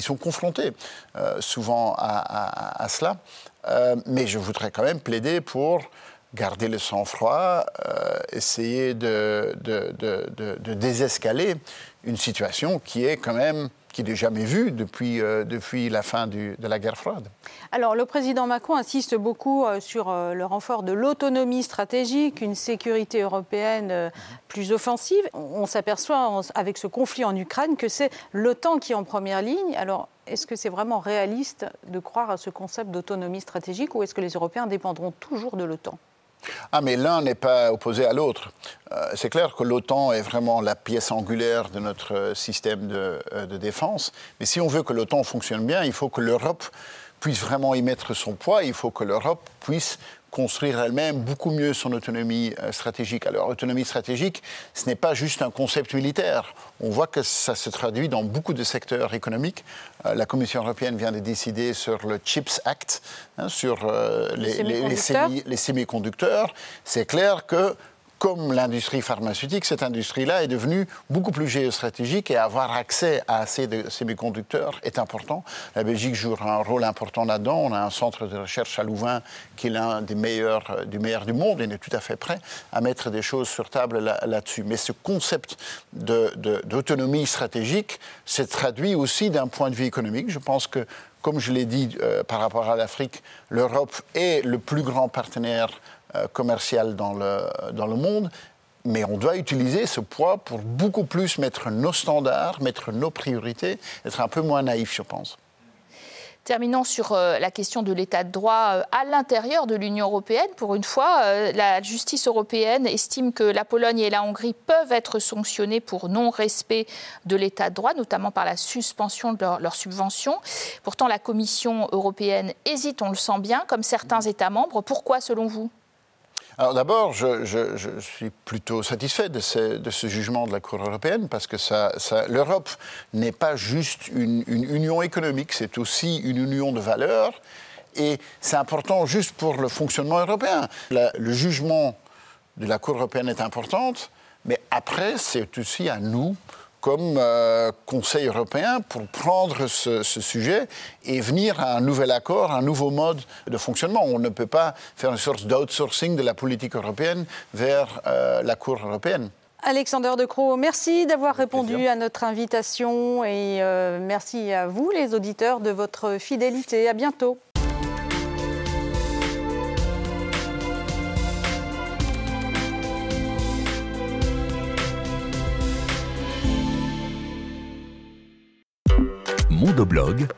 sont 0.00 0.16
confrontés 0.16 0.72
euh, 1.16 1.40
souvent 1.40 1.94
à, 1.96 2.86
cela. 2.88 3.18
Euh, 3.68 3.96
mais 4.06 4.26
je 4.26 4.38
voudrais 4.38 4.70
quand 4.70 4.82
même 4.82 5.00
plaider 5.00 5.40
pour 5.40 5.82
garder 6.34 6.68
le 6.68 6.78
sang-froid, 6.78 7.64
euh, 7.86 8.18
essayer 8.32 8.94
de, 8.94 9.54
de, 9.60 9.94
de, 9.98 10.58
de, 10.58 10.74
désescaler 10.74 11.56
une 12.04 12.16
situation 12.16 12.78
qui 12.78 13.04
est 13.04 13.18
quand 13.18 13.34
même 13.34 13.68
qui 13.92 14.02
n'est 14.02 14.16
jamais 14.16 14.44
vu 14.44 14.72
depuis, 14.72 15.20
euh, 15.20 15.44
depuis 15.44 15.88
la 15.88 16.02
fin 16.02 16.26
de 16.26 16.56
la 16.60 16.78
guerre 16.78 16.96
froide. 16.96 17.28
Alors, 17.70 17.94
le 17.94 18.06
président 18.06 18.46
Macron 18.46 18.76
insiste 18.76 19.14
beaucoup 19.14 19.64
euh, 19.64 19.80
sur 19.80 20.08
euh, 20.08 20.34
le 20.34 20.44
renfort 20.44 20.82
de 20.82 20.92
l'autonomie 20.92 21.62
stratégique, 21.62 22.40
une 22.40 22.54
sécurité 22.54 23.20
européenne 23.20 24.10
plus 24.48 24.72
offensive. 24.72 25.22
On, 25.34 25.62
on 25.62 25.66
s'aperçoit 25.66 26.40
avec 26.54 26.78
ce 26.78 26.86
conflit 26.86 27.24
en 27.24 27.36
Ukraine 27.36 27.76
que 27.76 27.88
c'est 27.88 28.10
l'OTAN 28.32 28.78
qui 28.78 28.92
est 28.92 28.96
en 28.96 29.04
première 29.04 29.42
ligne. 29.42 29.76
Alors, 29.76 30.08
est-ce 30.26 30.46
que 30.46 30.56
c'est 30.56 30.68
vraiment 30.68 30.98
réaliste 30.98 31.66
de 31.88 31.98
croire 31.98 32.30
à 32.30 32.36
ce 32.36 32.50
concept 32.50 32.90
d'autonomie 32.90 33.40
stratégique 33.40 33.94
ou 33.94 34.02
est-ce 34.02 34.14
que 34.14 34.20
les 34.20 34.30
Européens 34.30 34.66
dépendront 34.66 35.12
toujours 35.12 35.56
de 35.56 35.64
l'OTAN? 35.64 35.98
Ah, 36.72 36.80
mais 36.80 36.96
l'un 36.96 37.22
n'est 37.22 37.34
pas 37.34 37.72
opposé 37.72 38.04
à 38.04 38.12
l'autre. 38.12 38.50
Euh, 38.92 39.10
c'est 39.14 39.30
clair 39.30 39.54
que 39.56 39.62
l'OTAN 39.62 40.12
est 40.12 40.22
vraiment 40.22 40.60
la 40.60 40.74
pièce 40.74 41.10
angulaire 41.10 41.70
de 41.70 41.78
notre 41.80 42.32
système 42.34 42.88
de, 42.88 43.20
euh, 43.32 43.46
de, 43.46 43.56
défense. 43.56 44.12
Mais 44.40 44.46
si 44.46 44.60
on 44.60 44.66
veut 44.66 44.82
que 44.82 44.92
l'OTAN 44.92 45.22
fonctionne 45.22 45.66
bien, 45.66 45.84
il 45.84 45.92
faut 45.92 46.08
que 46.08 46.20
l'Europe 46.20 46.64
puisse 47.22 47.38
vraiment 47.38 47.72
y 47.76 47.82
mettre 47.82 48.14
son 48.14 48.32
poids. 48.32 48.64
Il 48.64 48.74
faut 48.74 48.90
que 48.90 49.04
l'Europe 49.04 49.48
puisse 49.60 50.00
construire 50.32 50.80
elle-même 50.80 51.20
beaucoup 51.20 51.52
mieux 51.52 51.72
son 51.72 51.92
autonomie 51.92 52.52
euh, 52.58 52.72
stratégique. 52.72 53.26
Alors, 53.26 53.48
autonomie 53.48 53.84
stratégique, 53.84 54.42
ce 54.74 54.86
n'est 54.86 54.96
pas 54.96 55.14
juste 55.14 55.40
un 55.40 55.50
concept 55.50 55.94
militaire. 55.94 56.52
On 56.80 56.90
voit 56.90 57.06
que 57.06 57.22
ça 57.22 57.54
se 57.54 57.70
traduit 57.70 58.08
dans 58.08 58.24
beaucoup 58.24 58.54
de 58.54 58.64
secteurs 58.64 59.14
économiques. 59.14 59.64
Euh, 60.04 60.14
la 60.14 60.26
Commission 60.26 60.62
européenne 60.62 60.96
vient 60.96 61.12
de 61.12 61.20
décider 61.20 61.74
sur 61.74 62.04
le 62.08 62.18
CHIPS 62.24 62.60
Act, 62.64 63.02
hein, 63.38 63.48
sur 63.48 63.84
euh, 63.84 64.30
les, 64.36 64.64
les, 64.64 64.88
les, 64.88 65.44
les 65.46 65.56
semi-conducteurs. 65.56 66.52
C'est 66.84 67.06
clair 67.06 67.46
que 67.46 67.76
comme 68.22 68.52
l'industrie 68.52 69.02
pharmaceutique, 69.02 69.64
cette 69.64 69.82
industrie-là 69.82 70.44
est 70.44 70.46
devenue 70.46 70.86
beaucoup 71.10 71.32
plus 71.32 71.48
géostratégique 71.48 72.30
et 72.30 72.36
avoir 72.36 72.70
accès 72.70 73.20
à 73.26 73.38
assez 73.38 73.66
de 73.66 73.90
semi-conducteurs 73.90 74.78
est 74.84 75.00
important. 75.00 75.42
La 75.74 75.82
Belgique 75.82 76.14
joue 76.14 76.36
un 76.40 76.62
rôle 76.62 76.84
important 76.84 77.24
là-dedans. 77.24 77.58
On 77.58 77.72
a 77.72 77.80
un 77.80 77.90
centre 77.90 78.28
de 78.28 78.38
recherche 78.38 78.78
à 78.78 78.84
Louvain 78.84 79.22
qui 79.56 79.66
est 79.66 79.70
l'un 79.70 80.02
des 80.02 80.14
meilleurs 80.14 80.86
du, 80.86 81.00
meilleur 81.00 81.26
du 81.26 81.32
monde 81.32 81.62
on 81.66 81.70
est 81.70 81.78
tout 81.78 81.96
à 81.96 81.98
fait 81.98 82.14
prêt 82.14 82.38
à 82.70 82.80
mettre 82.80 83.10
des 83.10 83.22
choses 83.22 83.48
sur 83.48 83.68
table 83.68 83.98
là-dessus. 83.98 84.62
Là 84.62 84.68
Mais 84.68 84.76
ce 84.76 84.92
concept 84.92 85.56
d'autonomie 85.92 87.26
stratégique 87.26 87.98
s'est 88.24 88.46
traduit 88.46 88.94
aussi 88.94 89.30
d'un 89.30 89.48
point 89.48 89.68
de 89.68 89.74
vue 89.74 89.86
économique. 89.86 90.30
Je 90.30 90.38
pense 90.38 90.68
que 90.68 90.86
comme 91.22 91.38
je 91.38 91.52
l'ai 91.52 91.64
dit 91.64 91.96
euh, 92.02 92.24
par 92.24 92.40
rapport 92.40 92.68
à 92.68 92.76
l'Afrique, 92.76 93.22
l'Europe 93.48 93.94
est 94.14 94.44
le 94.44 94.58
plus 94.58 94.82
grand 94.82 95.08
partenaire 95.08 95.68
euh, 95.68 96.01
commercial 96.32 96.96
dans 96.96 97.14
le, 97.14 97.40
dans 97.72 97.86
le 97.86 97.96
monde, 97.96 98.30
mais 98.84 99.04
on 99.04 99.16
doit 99.16 99.36
utiliser 99.36 99.86
ce 99.86 100.00
poids 100.00 100.38
pour 100.38 100.58
beaucoup 100.58 101.04
plus 101.04 101.38
mettre 101.38 101.70
nos 101.70 101.92
standards, 101.92 102.60
mettre 102.62 102.92
nos 102.92 103.10
priorités, 103.10 103.78
être 104.04 104.20
un 104.20 104.28
peu 104.28 104.40
moins 104.40 104.62
naïf, 104.62 104.94
je 104.94 105.02
pense. 105.02 105.36
Terminons 106.44 106.82
sur 106.82 107.12
euh, 107.12 107.38
la 107.38 107.52
question 107.52 107.84
de 107.84 107.92
l'état 107.92 108.24
de 108.24 108.32
droit 108.32 108.72
euh, 108.72 108.82
à 108.90 109.04
l'intérieur 109.04 109.68
de 109.68 109.76
l'Union 109.76 110.06
européenne. 110.06 110.48
Pour 110.56 110.74
une 110.74 110.82
fois, 110.82 111.20
euh, 111.22 111.52
la 111.52 111.80
justice 111.82 112.26
européenne 112.26 112.84
estime 112.84 113.32
que 113.32 113.44
la 113.44 113.64
Pologne 113.64 114.00
et 114.00 114.10
la 114.10 114.24
Hongrie 114.24 114.52
peuvent 114.54 114.90
être 114.90 115.20
sanctionnées 115.20 115.78
pour 115.78 116.08
non-respect 116.08 116.86
de 117.26 117.36
l'état 117.36 117.70
de 117.70 117.76
droit, 117.76 117.94
notamment 117.94 118.32
par 118.32 118.44
la 118.44 118.56
suspension 118.56 119.34
de 119.34 119.38
leurs 119.40 119.60
leur 119.60 119.76
subventions. 119.76 120.40
Pourtant, 120.82 121.06
la 121.06 121.20
Commission 121.20 121.88
européenne 121.92 122.52
hésite, 122.64 123.02
on 123.02 123.10
le 123.10 123.14
sent 123.14 123.38
bien, 123.38 123.62
comme 123.68 123.84
certains 123.84 124.22
États 124.22 124.50
membres. 124.50 124.80
Pourquoi, 124.82 125.20
selon 125.20 125.46
vous? 125.46 125.70
Alors 126.58 126.74
d'abord, 126.74 127.14
je, 127.14 127.98
suis 128.00 128.30
plutôt 128.44 128.82
satisfait 128.82 129.28
de 129.30 129.40
ce, 129.40 130.06
jugement 130.06 130.46
de 130.46 130.52
la 130.52 130.60
Cour 130.60 130.82
européenne 130.82 131.28
parce 131.28 131.46
que 131.46 131.56
l'Europe 132.30 132.68
n'est 133.14 133.32
pas 133.32 133.56
juste 133.56 134.08
une, 134.08 134.44
union 134.46 135.00
économique, 135.00 135.52
c'est 135.52 135.78
aussi 135.78 136.18
une 136.18 136.36
union 136.36 136.72
de 136.72 136.80
valeurs 136.80 137.32
et 137.96 138.18
c'est 138.40 138.56
important 138.56 139.06
juste 139.06 139.32
pour 139.32 139.56
le 139.60 139.68
fonctionnement 139.68 140.18
européen. 140.18 140.68
Le 140.90 141.32
jugement 141.32 141.96
de 142.58 142.66
la 142.66 142.78
Cour 142.78 142.96
européenne 142.96 143.28
est 143.28 143.40
important, 143.40 143.94
mais 144.44 144.60
après, 144.70 145.14
c'est 145.16 145.56
aussi 145.58 145.88
à 145.88 145.98
nous 145.98 146.36
comme 146.82 147.16
euh, 147.16 147.70
Conseil 147.86 148.26
européen 148.26 148.80
pour 148.80 149.06
prendre 149.06 149.68
ce, 149.68 150.02
ce, 150.02 150.20
sujet 150.20 150.68
et 151.04 151.20
venir 151.20 151.58
à 151.60 151.76
un 151.76 151.80
nouvel 151.80 152.10
accord, 152.10 152.50
un 152.50 152.60
nouveau 152.60 152.90
mode 152.90 153.20
de 153.46 153.56
fonctionnement. 153.56 154.02
On 154.04 154.18
ne 154.18 154.28
peut 154.28 154.46
pas 154.46 154.74
faire 154.96 155.12
une 155.12 155.16
sorte 155.16 155.46
d'outsourcing 155.46 156.16
de 156.16 156.22
la 156.22 156.34
politique 156.34 156.74
européenne 156.74 157.24
vers 157.54 158.02
euh, 158.06 158.42
la 158.42 158.56
Cour 158.56 158.78
européenne. 158.84 159.30
Alexander 159.62 160.14
De 160.18 160.24
Croo, 160.24 160.56
merci 160.56 161.06
d'avoir 161.06 161.36
répondu 161.36 161.74
plaisir. 161.74 161.92
à 161.92 161.94
notre 161.94 162.24
invitation 162.24 163.22
et 163.22 163.62
euh, 163.62 164.00
merci 164.00 164.52
à 164.52 164.66
vous, 164.66 164.90
les 164.90 165.14
auditeurs, 165.14 165.60
de 165.60 165.70
votre 165.70 166.18
fidélité. 166.18 166.88
À 166.88 166.94
bientôt. 166.94 167.38
Mondoblog 179.62 180.34